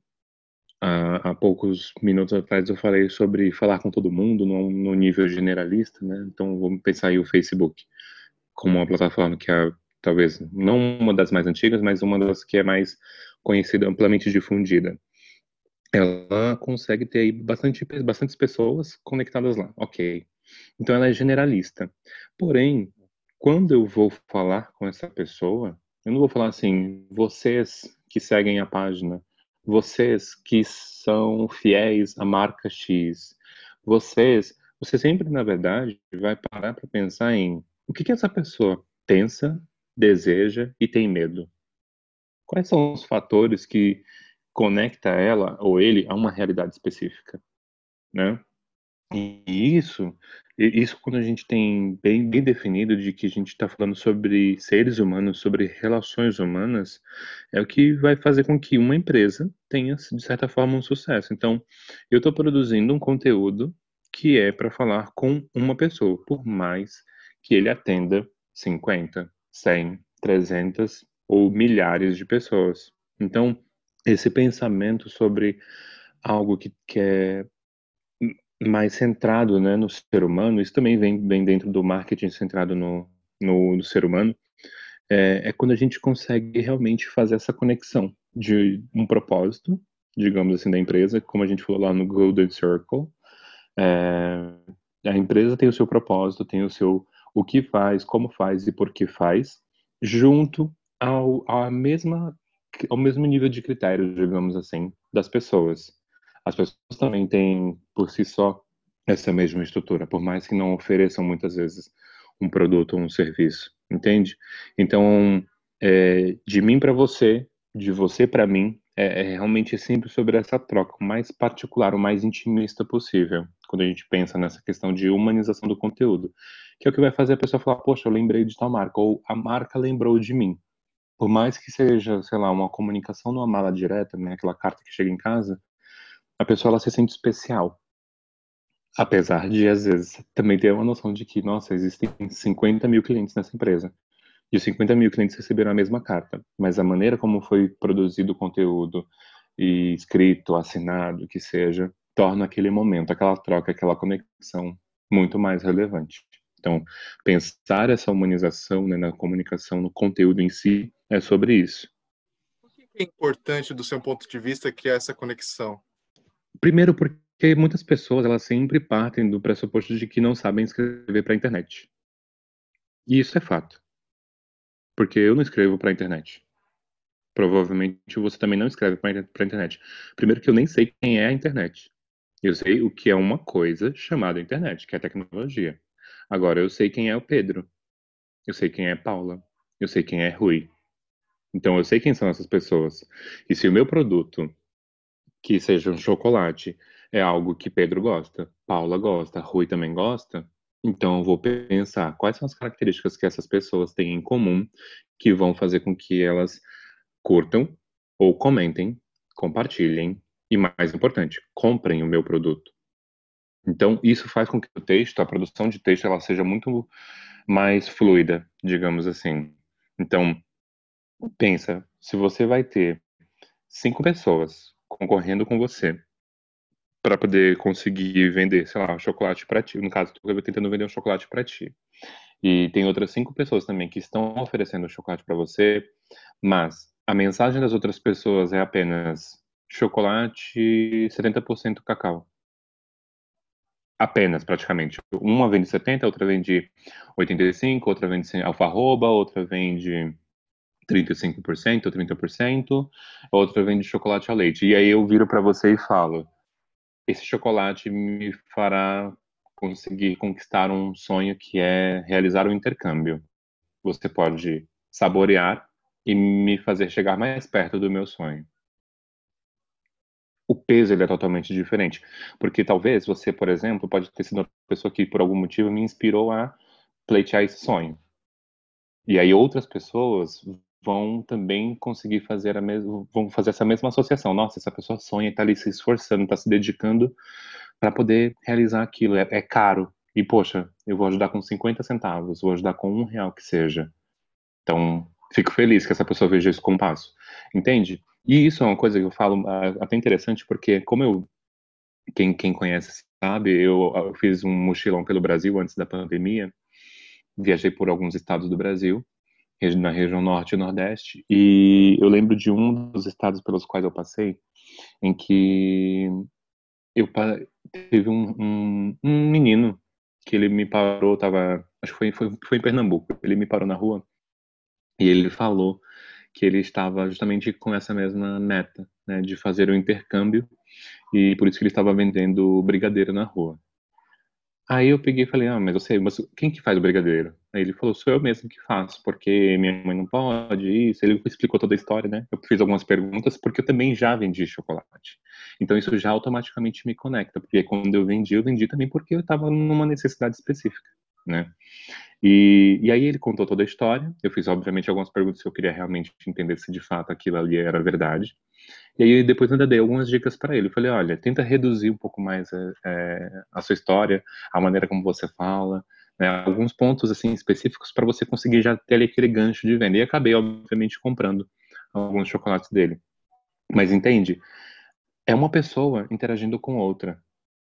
Há, 0.78 1.30
há, 1.30 1.34
poucos 1.34 1.90
minutos 2.02 2.34
atrás 2.34 2.68
eu 2.68 2.76
falei 2.76 3.08
sobre 3.08 3.50
falar 3.50 3.78
com 3.78 3.90
todo 3.90 4.12
mundo 4.12 4.44
no, 4.44 4.70
no 4.70 4.92
nível 4.92 5.26
generalista, 5.26 6.04
né? 6.04 6.22
Então 6.28 6.60
vamos 6.60 6.82
pensar 6.82 7.08
aí 7.08 7.18
o 7.18 7.24
Facebook 7.24 7.82
como 8.52 8.76
uma 8.76 8.86
plataforma 8.86 9.38
que 9.38 9.50
é 9.50 9.72
talvez 10.02 10.38
não 10.52 10.98
uma 10.98 11.14
das 11.14 11.30
mais 11.30 11.46
antigas, 11.46 11.80
mas 11.80 12.02
uma 12.02 12.18
das 12.18 12.44
que 12.44 12.58
é 12.58 12.62
mais 12.62 12.98
conhecida, 13.42 13.88
amplamente 13.88 14.30
difundida. 14.30 15.00
Ela 15.94 16.58
consegue 16.58 17.06
ter 17.06 17.20
aí 17.20 17.32
bastante, 17.32 17.86
bastantes 18.02 18.36
pessoas 18.36 18.96
conectadas 19.02 19.56
lá, 19.56 19.72
ok. 19.74 20.26
Então 20.78 20.94
ela 20.94 21.08
é 21.08 21.12
generalista. 21.14 21.90
Porém, 22.36 22.92
quando 23.44 23.74
eu 23.74 23.84
vou 23.84 24.10
falar 24.26 24.72
com 24.72 24.88
essa 24.88 25.06
pessoa, 25.06 25.78
eu 26.02 26.12
não 26.12 26.18
vou 26.18 26.30
falar 26.30 26.48
assim, 26.48 27.06
vocês 27.10 27.94
que 28.08 28.18
seguem 28.18 28.58
a 28.58 28.64
página, 28.64 29.22
vocês 29.62 30.34
que 30.34 30.64
são 30.64 31.46
fiéis 31.46 32.18
à 32.18 32.24
marca 32.24 32.70
X, 32.70 33.36
vocês 33.84 34.58
você 34.80 34.96
sempre, 34.96 35.28
na 35.28 35.42
verdade, 35.42 36.00
vai 36.10 36.34
parar 36.36 36.72
para 36.72 36.88
pensar 36.88 37.34
em 37.34 37.62
o 37.86 37.92
que, 37.92 38.02
que 38.02 38.12
essa 38.12 38.30
pessoa 38.30 38.82
pensa, 39.06 39.62
deseja 39.94 40.72
e 40.80 40.88
tem 40.88 41.06
medo. 41.06 41.46
Quais 42.46 42.66
são 42.66 42.94
os 42.94 43.04
fatores 43.04 43.66
que 43.66 44.02
conecta 44.54 45.10
ela 45.10 45.58
ou 45.60 45.78
ele 45.78 46.06
a 46.08 46.14
uma 46.14 46.30
realidade 46.30 46.72
específica, 46.72 47.38
né? 48.10 48.42
E 49.12 49.76
isso, 49.76 50.16
isso 50.58 50.98
quando 51.00 51.16
a 51.16 51.22
gente 51.22 51.46
tem 51.46 51.98
bem, 52.02 52.28
bem 52.28 52.42
definido 52.42 52.96
de 52.96 53.12
que 53.12 53.26
a 53.26 53.30
gente 53.30 53.48
está 53.48 53.68
falando 53.68 53.94
sobre 53.94 54.58
seres 54.58 54.98
humanos, 54.98 55.40
sobre 55.40 55.66
relações 55.80 56.38
humanas, 56.38 57.00
é 57.52 57.60
o 57.60 57.66
que 57.66 57.92
vai 57.94 58.16
fazer 58.16 58.44
com 58.44 58.58
que 58.58 58.78
uma 58.78 58.96
empresa 58.96 59.52
tenha, 59.68 59.94
de 59.94 60.22
certa 60.22 60.48
forma, 60.48 60.76
um 60.76 60.82
sucesso. 60.82 61.32
Então, 61.32 61.62
eu 62.10 62.18
estou 62.18 62.32
produzindo 62.32 62.94
um 62.94 62.98
conteúdo 62.98 63.74
que 64.12 64.38
é 64.38 64.52
para 64.52 64.70
falar 64.70 65.10
com 65.14 65.46
uma 65.54 65.76
pessoa, 65.76 66.22
por 66.24 66.46
mais 66.46 67.02
que 67.42 67.54
ele 67.54 67.68
atenda 67.68 68.26
50, 68.54 69.30
100, 69.52 69.98
300 70.22 71.04
ou 71.28 71.50
milhares 71.50 72.16
de 72.16 72.24
pessoas. 72.24 72.92
Então, 73.20 73.58
esse 74.06 74.30
pensamento 74.30 75.08
sobre 75.08 75.58
algo 76.22 76.56
que, 76.56 76.72
que 76.86 77.00
é 77.00 77.46
mais 78.62 78.94
centrado 78.94 79.60
né, 79.60 79.76
no 79.76 79.88
ser 79.88 80.24
humano, 80.24 80.60
isso 80.60 80.72
também 80.72 80.98
vem, 80.98 81.26
vem 81.26 81.44
dentro 81.44 81.70
do 81.70 81.82
marketing 81.82 82.30
centrado 82.30 82.74
no, 82.74 83.08
no, 83.40 83.76
no 83.76 83.82
ser 83.82 84.04
humano, 84.04 84.34
é, 85.10 85.48
é, 85.48 85.52
quando 85.52 85.72
a 85.72 85.76
gente 85.76 86.00
consegue 86.00 86.60
realmente 86.60 87.08
fazer 87.08 87.34
essa 87.34 87.52
conexão 87.52 88.14
de 88.34 88.82
um 88.94 89.06
propósito, 89.06 89.80
digamos 90.16 90.54
assim, 90.54 90.70
da 90.70 90.78
empresa, 90.78 91.20
como 91.20 91.44
a 91.44 91.46
gente 91.46 91.62
falou 91.62 91.82
lá 91.82 91.92
no 91.92 92.06
Golden 92.06 92.48
Circle. 92.48 93.08
É, 93.78 94.54
a 95.06 95.16
empresa 95.16 95.56
tem 95.56 95.68
o 95.68 95.72
seu 95.72 95.86
propósito, 95.86 96.44
tem 96.44 96.62
o 96.62 96.70
seu 96.70 97.06
o 97.34 97.44
que 97.44 97.62
faz, 97.62 98.04
como 98.04 98.28
faz 98.30 98.66
e 98.68 98.72
por 98.72 98.92
que 98.92 99.06
faz, 99.08 99.58
junto 100.00 100.72
ao, 101.00 101.44
à 101.50 101.68
mesma, 101.68 102.34
ao 102.88 102.96
mesmo 102.96 103.26
nível 103.26 103.48
de 103.48 103.60
critérios, 103.60 104.14
digamos 104.14 104.54
assim, 104.54 104.92
das 105.12 105.28
pessoas. 105.28 105.92
As 106.44 106.54
pessoas 106.54 106.78
também 106.98 107.26
têm, 107.26 107.76
por 107.94 108.10
si 108.10 108.24
só, 108.24 108.60
essa 109.06 109.32
mesma 109.32 109.62
estrutura, 109.62 110.06
por 110.06 110.20
mais 110.20 110.46
que 110.46 110.54
não 110.54 110.74
ofereçam 110.74 111.24
muitas 111.24 111.56
vezes 111.56 111.90
um 112.40 112.48
produto 112.48 112.94
ou 112.94 113.00
um 113.00 113.08
serviço, 113.08 113.70
entende? 113.90 114.36
Então, 114.78 115.44
é, 115.80 116.36
de 116.46 116.62
mim 116.62 116.78
para 116.78 116.92
você, 116.92 117.46
de 117.74 117.92
você 117.92 118.26
para 118.26 118.46
mim, 118.46 118.80
é, 118.96 119.20
é, 119.20 119.22
realmente 119.32 119.76
sempre 119.76 120.08
sobre 120.08 120.36
essa 120.36 120.58
troca, 120.58 120.96
o 121.00 121.04
mais 121.04 121.30
particular, 121.30 121.94
o 121.94 121.98
mais 121.98 122.22
intimista 122.22 122.84
possível, 122.84 123.44
quando 123.68 123.82
a 123.82 123.86
gente 123.86 124.06
pensa 124.08 124.38
nessa 124.38 124.62
questão 124.62 124.92
de 124.94 125.10
humanização 125.10 125.68
do 125.68 125.76
conteúdo, 125.76 126.32
que 126.78 126.86
é 126.86 126.90
o 126.90 126.94
que 126.94 127.00
vai 127.00 127.10
fazer 127.10 127.32
a 127.34 127.36
pessoa 127.36 127.60
falar, 127.60 127.78
poxa, 127.78 128.08
eu 128.08 128.12
lembrei 128.12 128.44
de 128.44 128.54
tal 128.54 128.70
marca, 128.70 129.00
ou 129.00 129.20
a 129.26 129.34
marca 129.34 129.78
lembrou 129.78 130.18
de 130.18 130.32
mim. 130.32 130.56
Por 131.18 131.28
mais 131.28 131.58
que 131.58 131.70
seja, 131.70 132.22
sei 132.22 132.38
lá, 132.38 132.50
uma 132.50 132.68
comunicação 132.68 133.32
numa 133.32 133.46
mala 133.46 133.72
direta, 133.72 134.16
né, 134.16 134.34
aquela 134.34 134.54
carta 134.54 134.82
que 134.84 134.92
chega 134.92 135.10
em 135.10 135.16
casa, 135.16 135.60
a 136.38 136.44
pessoa 136.44 136.70
ela 136.70 136.80
se 136.80 136.90
sente 136.90 137.12
especial. 137.12 137.80
Apesar 138.96 139.48
de, 139.48 139.66
às 139.68 139.84
vezes, 139.84 140.24
também 140.34 140.58
ter 140.58 140.72
uma 140.72 140.84
noção 140.84 141.12
de 141.12 141.24
que, 141.24 141.42
nossa, 141.42 141.74
existem 141.74 142.10
50 142.28 142.86
mil 142.86 143.02
clientes 143.02 143.34
nessa 143.34 143.54
empresa. 143.54 143.92
E 144.52 144.56
os 144.56 144.62
50 144.62 144.94
mil 144.94 145.10
clientes 145.10 145.34
receberam 145.36 145.72
a 145.72 145.74
mesma 145.74 146.00
carta. 146.00 146.40
Mas 146.56 146.78
a 146.78 146.84
maneira 146.84 147.18
como 147.18 147.42
foi 147.42 147.68
produzido 147.68 148.32
o 148.32 148.36
conteúdo, 148.36 149.06
e 149.58 149.94
escrito, 149.94 150.56
assinado, 150.56 151.26
que 151.28 151.40
seja, 151.40 151.92
torna 152.14 152.44
aquele 152.44 152.70
momento, 152.70 153.12
aquela 153.12 153.36
troca, 153.36 153.72
aquela 153.72 153.96
conexão 153.96 154.76
muito 155.10 155.38
mais 155.38 155.62
relevante. 155.62 156.24
Então, 156.58 156.82
pensar 157.24 157.90
essa 157.90 158.10
humanização 158.10 158.86
né, 158.86 158.96
na 158.96 159.12
comunicação, 159.12 159.80
no 159.80 159.90
conteúdo 159.90 160.40
em 160.40 160.48
si, 160.48 160.92
é 161.10 161.20
sobre 161.20 161.54
isso. 161.54 161.88
O 162.62 162.68
que 162.68 162.88
é 162.98 163.02
importante 163.02 163.74
do 163.74 163.84
seu 163.84 164.00
ponto 164.00 164.28
de 164.28 164.38
vista 164.38 164.72
que 164.72 164.88
é 164.88 164.96
essa 164.96 165.14
conexão? 165.14 165.80
Primeiro, 166.60 166.94
porque 166.94 167.23
muitas 167.56 167.82
pessoas 167.82 168.24
elas 168.24 168.42
sempre 168.42 168.78
partem 168.80 169.28
do 169.28 169.40
pressuposto 169.40 169.96
de 169.96 170.06
que 170.06 170.20
não 170.20 170.34
sabem 170.34 170.64
escrever 170.64 171.22
para 171.22 171.32
a 171.32 171.36
internet. 171.36 171.90
E 173.06 173.18
isso 173.18 173.36
é 173.36 173.40
fato. 173.40 173.82
Porque 174.96 175.18
eu 175.18 175.34
não 175.34 175.42
escrevo 175.42 175.76
para 175.76 175.90
a 175.90 175.92
internet. 175.92 176.42
Provavelmente 177.34 177.98
você 178.16 178.38
também 178.38 178.58
não 178.58 178.66
escreve 178.66 178.96
para 178.96 179.10
a 179.10 179.44
internet. 179.44 179.80
Primeiro 180.14 180.40
que 180.40 180.48
eu 180.48 180.54
nem 180.54 180.66
sei 180.66 180.94
quem 181.00 181.18
é 181.18 181.26
a 181.26 181.32
internet. 181.32 181.90
Eu 182.42 182.54
sei 182.54 182.80
o 182.80 182.90
que 182.90 183.10
é 183.10 183.14
uma 183.14 183.38
coisa 183.38 183.92
chamada 183.94 184.40
internet, 184.40 184.86
que 184.86 184.94
é 184.94 184.98
tecnologia. 184.98 185.80
Agora 186.30 186.60
eu 186.60 186.70
sei 186.70 186.88
quem 186.88 187.10
é 187.10 187.16
o 187.16 187.20
Pedro. 187.20 187.68
Eu 188.46 188.54
sei 188.54 188.70
quem 188.70 188.88
é 188.88 188.94
Paula. 188.94 189.42
Eu 189.80 189.88
sei 189.88 190.02
quem 190.02 190.22
é 190.22 190.28
Rui. 190.28 190.70
Então 191.52 191.76
eu 191.76 191.84
sei 191.84 191.98
quem 191.98 192.14
são 192.14 192.28
essas 192.28 192.46
pessoas. 192.46 193.04
E 193.48 193.54
se 193.54 193.68
o 193.68 193.72
meu 193.72 193.86
produto 193.86 194.54
que 195.42 195.60
seja 195.60 195.90
um 195.90 195.98
chocolate 195.98 196.78
é 197.14 197.20
algo 197.20 197.54
que 197.54 197.70
Pedro 197.70 198.02
gosta, 198.02 198.50
Paula 198.66 198.98
gosta, 198.98 199.38
Rui 199.38 199.68
também 199.68 199.94
gosta, 199.94 200.44
então 200.82 201.18
eu 201.18 201.24
vou 201.24 201.38
pensar 201.38 202.16
quais 202.16 202.36
são 202.36 202.44
as 202.44 202.54
características 202.54 203.16
que 203.16 203.24
essas 203.24 203.46
pessoas 203.46 203.94
têm 203.94 204.14
em 204.14 204.20
comum 204.20 204.68
que 205.16 205.32
vão 205.32 205.54
fazer 205.54 205.78
com 205.78 205.94
que 205.94 206.24
elas 206.24 206.60
curtam 207.22 207.68
ou 208.18 208.36
comentem, 208.36 209.00
compartilhem 209.36 210.20
e 210.50 210.56
mais 210.56 210.92
importante, 210.92 211.40
comprem 211.54 212.02
o 212.02 212.06
meu 212.06 212.24
produto. 212.24 212.68
Então 213.64 214.00
isso 214.02 214.28
faz 214.28 214.48
com 214.48 214.60
que 214.60 214.68
o 214.76 214.80
texto, 214.80 215.20
a 215.20 215.26
produção 215.26 215.68
de 215.68 215.78
texto, 215.78 216.08
ela 216.08 216.18
seja 216.18 216.42
muito 216.42 216.88
mais 217.46 217.88
fluida, 217.88 218.44
digamos 218.60 219.06
assim. 219.06 219.54
Então 220.00 220.36
pensa, 221.38 221.88
se 222.00 222.16
você 222.16 222.44
vai 222.44 222.64
ter 222.64 223.00
cinco 223.68 224.02
pessoas 224.02 224.74
concorrendo 224.88 225.46
com 225.46 225.58
você 225.58 225.96
para 227.04 227.18
poder 227.18 227.58
conseguir 227.58 228.30
vender, 228.30 228.66
sei 228.66 228.80
lá, 228.80 228.98
chocolate 228.98 229.46
para 229.46 229.62
ti. 229.62 229.76
No 229.78 229.90
caso, 229.90 230.14
eu 230.24 230.40
tentando 230.40 230.70
vender 230.70 230.86
um 230.86 230.88
chocolate 230.88 231.28
para 231.28 231.44
ti. 231.44 231.70
E 232.42 232.70
tem 232.70 232.86
outras 232.86 233.10
cinco 233.10 233.34
pessoas 233.34 233.66
também 233.66 233.90
que 233.90 233.98
estão 233.98 234.34
oferecendo 234.38 234.88
chocolate 234.88 235.22
para 235.22 235.36
você, 235.36 235.84
mas 236.42 236.88
a 237.06 237.14
mensagem 237.14 237.60
das 237.60 237.74
outras 237.74 237.98
pessoas 237.98 238.54
é 238.54 238.60
apenas 238.60 239.38
chocolate 239.70 241.06
70% 241.10 241.82
cacau. 241.84 242.26
Apenas, 243.98 244.42
praticamente. 244.42 244.98
Uma 245.12 245.50
vende 245.50 245.68
70, 245.68 246.06
outra 246.06 246.24
vende 246.24 246.70
85, 247.18 247.90
outra 247.90 248.08
vende 248.08 248.42
alfarroba, 248.42 249.08
outra 249.08 249.44
vende 249.44 250.16
35% 250.88 251.86
ou 251.86 251.92
30%, 251.92 252.88
outra 253.30 253.62
vende 253.62 253.84
chocolate 253.84 254.30
ao 254.30 254.36
leite. 254.36 254.66
E 254.66 254.74
aí 254.74 254.88
eu 254.88 255.06
viro 255.06 255.26
para 255.26 255.42
você 255.42 255.74
e 255.74 255.78
falo: 255.78 256.26
esse 257.06 257.24
chocolate 257.24 257.90
me 257.90 258.32
fará 258.54 259.12
conseguir 259.54 260.16
conquistar 260.16 260.70
um 260.70 260.94
sonho 260.94 261.36
que 261.36 261.58
é 261.58 262.00
realizar 262.06 262.46
um 262.46 262.52
intercâmbio. 262.52 263.22
Você 263.82 264.08
pode 264.08 264.66
saborear 264.90 265.68
e 266.04 266.14
me 266.14 266.58
fazer 266.58 266.90
chegar 266.90 267.16
mais 267.16 267.46
perto 267.46 267.78
do 267.78 267.90
meu 267.90 268.06
sonho. 268.06 268.46
O 270.46 270.54
peso 270.54 270.92
ele 270.92 271.02
é 271.04 271.06
totalmente 271.06 271.54
diferente, 271.54 272.02
porque 272.38 272.62
talvez 272.62 273.06
você, 273.06 273.32
por 273.32 273.48
exemplo, 273.48 273.88
pode 273.88 274.10
ter 274.12 274.24
sido 274.24 274.38
uma 274.38 274.50
pessoa 274.68 274.92
que 274.92 275.06
por 275.06 275.20
algum 275.20 275.34
motivo 275.34 275.70
me 275.70 275.80
inspirou 275.80 276.30
a 276.30 276.54
pleitear 277.06 277.42
esse 277.42 277.64
sonho. 277.64 277.98
E 279.06 279.18
aí 279.18 279.32
outras 279.32 279.66
pessoas 279.66 280.44
vão 280.84 281.22
também 281.22 281.74
conseguir 281.76 282.20
fazer 282.20 282.56
a 282.56 282.60
mesma, 282.60 283.06
vão 283.12 283.30
fazer 283.30 283.50
essa 283.50 283.64
mesma 283.64 283.88
associação. 283.88 284.34
Nossa, 284.34 284.58
essa 284.58 284.70
pessoa 284.70 284.98
sonha, 284.98 285.30
está 285.30 285.42
ali 285.42 285.56
se 285.56 285.68
esforçando, 285.70 286.24
está 286.24 286.36
se 286.36 286.48
dedicando 286.48 287.14
para 287.80 287.90
poder 287.90 288.34
realizar 288.44 288.82
aquilo. 288.82 289.16
É, 289.16 289.26
é, 289.30 289.42
caro. 289.42 289.92
E, 290.14 290.22
poxa, 290.22 290.68
eu 290.86 290.96
vou 290.96 291.06
ajudar 291.06 291.28
com 291.30 291.42
50 291.42 291.82
centavos, 291.82 292.40
vou 292.40 292.52
ajudar 292.52 292.74
com 292.74 292.92
um 292.92 293.04
real 293.04 293.32
que 293.32 293.42
seja. 293.42 293.90
Então, 294.62 295.06
fico 295.34 295.52
feliz 295.52 295.86
que 295.86 295.92
essa 295.92 296.04
pessoa 296.04 296.30
veja 296.30 296.50
isso 296.50 296.62
como 296.62 296.78
passo. 296.78 297.12
Entende? 297.54 298.02
E 298.26 298.46
isso 298.46 298.62
é 298.62 298.66
uma 298.66 298.76
coisa 298.76 298.98
que 298.98 299.04
eu 299.04 299.10
falo 299.10 299.46
ah, 299.48 299.74
até 299.80 299.96
interessante, 299.96 300.46
porque 300.46 300.80
como 300.82 301.02
eu, 301.02 301.28
quem, 302.14 302.32
quem 302.34 302.52
conhece 302.52 303.04
sabe, 303.22 303.50
eu, 303.50 303.92
eu 303.94 304.14
fiz 304.14 304.44
um 304.44 304.52
mochilão 304.52 305.04
pelo 305.04 305.20
Brasil 305.20 305.58
antes 305.58 305.74
da 305.74 305.86
pandemia, 305.86 306.52
viajei 307.36 307.70
por 307.70 307.88
alguns 307.88 308.14
estados 308.14 308.48
do 308.48 308.56
Brasil, 308.56 309.04
na 309.74 309.90
região 309.90 310.20
norte 310.20 310.52
e 310.52 310.58
nordeste. 310.58 311.24
E 311.28 311.96
eu 312.00 312.08
lembro 312.08 312.36
de 312.36 312.50
um 312.50 312.90
dos 312.90 313.06
estados 313.06 313.40
pelos 313.40 313.64
quais 313.64 313.84
eu 313.84 313.90
passei, 313.90 314.38
em 315.02 315.14
que 315.14 316.08
eu 316.94 317.08
teve 317.90 318.08
um, 318.08 318.34
um, 318.38 318.98
um 319.02 319.30
menino 319.30 319.78
que 320.26 320.36
ele 320.36 320.48
me 320.48 320.64
parou, 320.64 321.16
tava, 321.16 321.64
acho 321.82 321.92
que 321.92 321.98
foi, 321.98 322.12
foi, 322.12 322.38
foi 322.46 322.58
em 322.58 322.62
Pernambuco. 322.62 323.18
Ele 323.22 323.36
me 323.36 323.46
parou 323.46 323.66
na 323.66 323.74
rua 323.74 324.04
e 324.98 325.08
ele 325.08 325.28
falou 325.30 325.80
que 326.32 326.44
ele 326.44 326.58
estava 326.58 327.08
justamente 327.08 327.52
com 327.52 327.74
essa 327.74 327.94
mesma 327.94 328.40
meta, 328.40 328.88
né, 329.06 329.20
de 329.20 329.36
fazer 329.36 329.70
o 329.70 329.74
intercâmbio 329.74 330.48
e 331.12 331.36
por 331.36 331.46
isso 331.46 331.58
que 331.58 331.64
ele 331.64 331.70
estava 331.70 331.94
vendendo 331.94 332.62
brigadeiro 332.62 333.12
na 333.12 333.24
rua. 333.24 333.58
Aí 334.68 334.88
eu 334.88 334.98
peguei 334.98 335.24
e 335.24 335.28
falei, 335.28 335.46
ah, 335.46 335.60
mas 335.60 335.74
você, 335.74 335.98
mas 335.98 336.16
quem 336.36 336.50
que 336.50 336.60
faz 336.60 336.76
o 336.78 336.80
brigadeiro? 336.80 337.34
Ele 337.60 337.72
falou, 337.72 337.94
sou 337.94 338.12
eu 338.12 338.20
mesmo 338.20 338.48
que 338.48 338.60
faço, 338.62 339.02
porque 339.02 339.56
minha 339.58 339.84
mãe 339.84 339.96
não 339.96 340.06
pode, 340.06 340.66
isso. 340.90 341.04
Ele 341.04 341.20
explicou 341.24 341.58
toda 341.58 341.74
a 341.74 341.76
história, 341.76 342.08
né? 342.08 342.26
Eu 342.30 342.38
fiz 342.46 342.60
algumas 342.60 342.84
perguntas, 342.84 343.36
porque 343.36 343.60
eu 343.60 343.64
também 343.64 343.94
já 343.94 344.16
vendi 344.16 344.46
chocolate. 344.46 345.18
Então 345.60 345.76
isso 345.76 345.96
já 345.98 346.10
automaticamente 346.10 346.86
me 346.86 346.94
conecta, 346.94 347.40
porque 347.40 347.62
quando 347.62 347.94
eu 347.94 348.04
vendi, 348.04 348.34
eu 348.34 348.42
vendi 348.42 348.66
também 348.66 348.88
porque 348.88 349.14
eu 349.14 349.20
estava 349.20 349.50
numa 349.50 349.86
necessidade 349.86 350.34
específica, 350.36 350.88
né? 351.26 351.50
E, 352.22 352.80
e 352.82 352.90
aí 352.90 353.04
ele 353.04 353.18
contou 353.18 353.44
toda 353.44 353.62
a 353.62 353.66
história. 353.66 354.10
Eu 354.22 354.30
fiz, 354.30 354.48
obviamente, 354.48 354.88
algumas 354.88 355.10
perguntas 355.10 355.42
que 355.42 355.48
eu 355.48 355.52
queria 355.52 355.72
realmente 355.72 356.12
entender 356.26 356.58
se 356.58 356.72
de 356.72 356.80
fato 356.80 357.10
aquilo 357.10 357.36
ali 357.36 357.56
era 357.56 357.82
verdade. 357.82 358.34
E 358.98 359.02
aí 359.02 359.22
depois 359.22 359.52
ainda 359.52 359.66
dei 359.66 359.78
algumas 359.78 360.08
dicas 360.08 360.36
para 360.36 360.56
ele. 360.56 360.68
Eu 360.68 360.72
falei, 360.72 360.90
olha, 360.90 361.16
tenta 361.16 361.42
reduzir 361.42 361.90
um 361.90 361.96
pouco 361.96 362.20
mais 362.20 362.48
é, 362.84 363.42
a 363.52 363.60
sua 363.60 363.74
história, 363.74 364.22
a 364.52 364.60
maneira 364.60 364.86
como 364.86 365.02
você 365.02 365.28
fala, 365.36 365.84
né, 366.18 366.28
alguns 366.28 366.72
pontos 366.72 367.10
assim 367.10 367.32
específicos 367.32 367.92
para 367.92 368.06
você 368.06 368.24
conseguir 368.24 368.62
já 368.62 368.76
ter 368.76 369.02
aquele 369.02 369.28
gancho 369.28 369.66
de 369.66 369.76
venda. 369.76 369.96
E 369.98 370.02
acabei, 370.02 370.34
obviamente, 370.34 371.00
comprando 371.00 371.48
alguns 371.92 372.28
chocolates 372.28 372.70
dele. 372.70 373.00
Mas 373.72 373.92
entende? 373.92 374.40
É 375.26 375.34
uma 375.34 375.50
pessoa 375.50 376.06
interagindo 376.10 376.58
com 376.58 376.76
outra. 376.76 377.18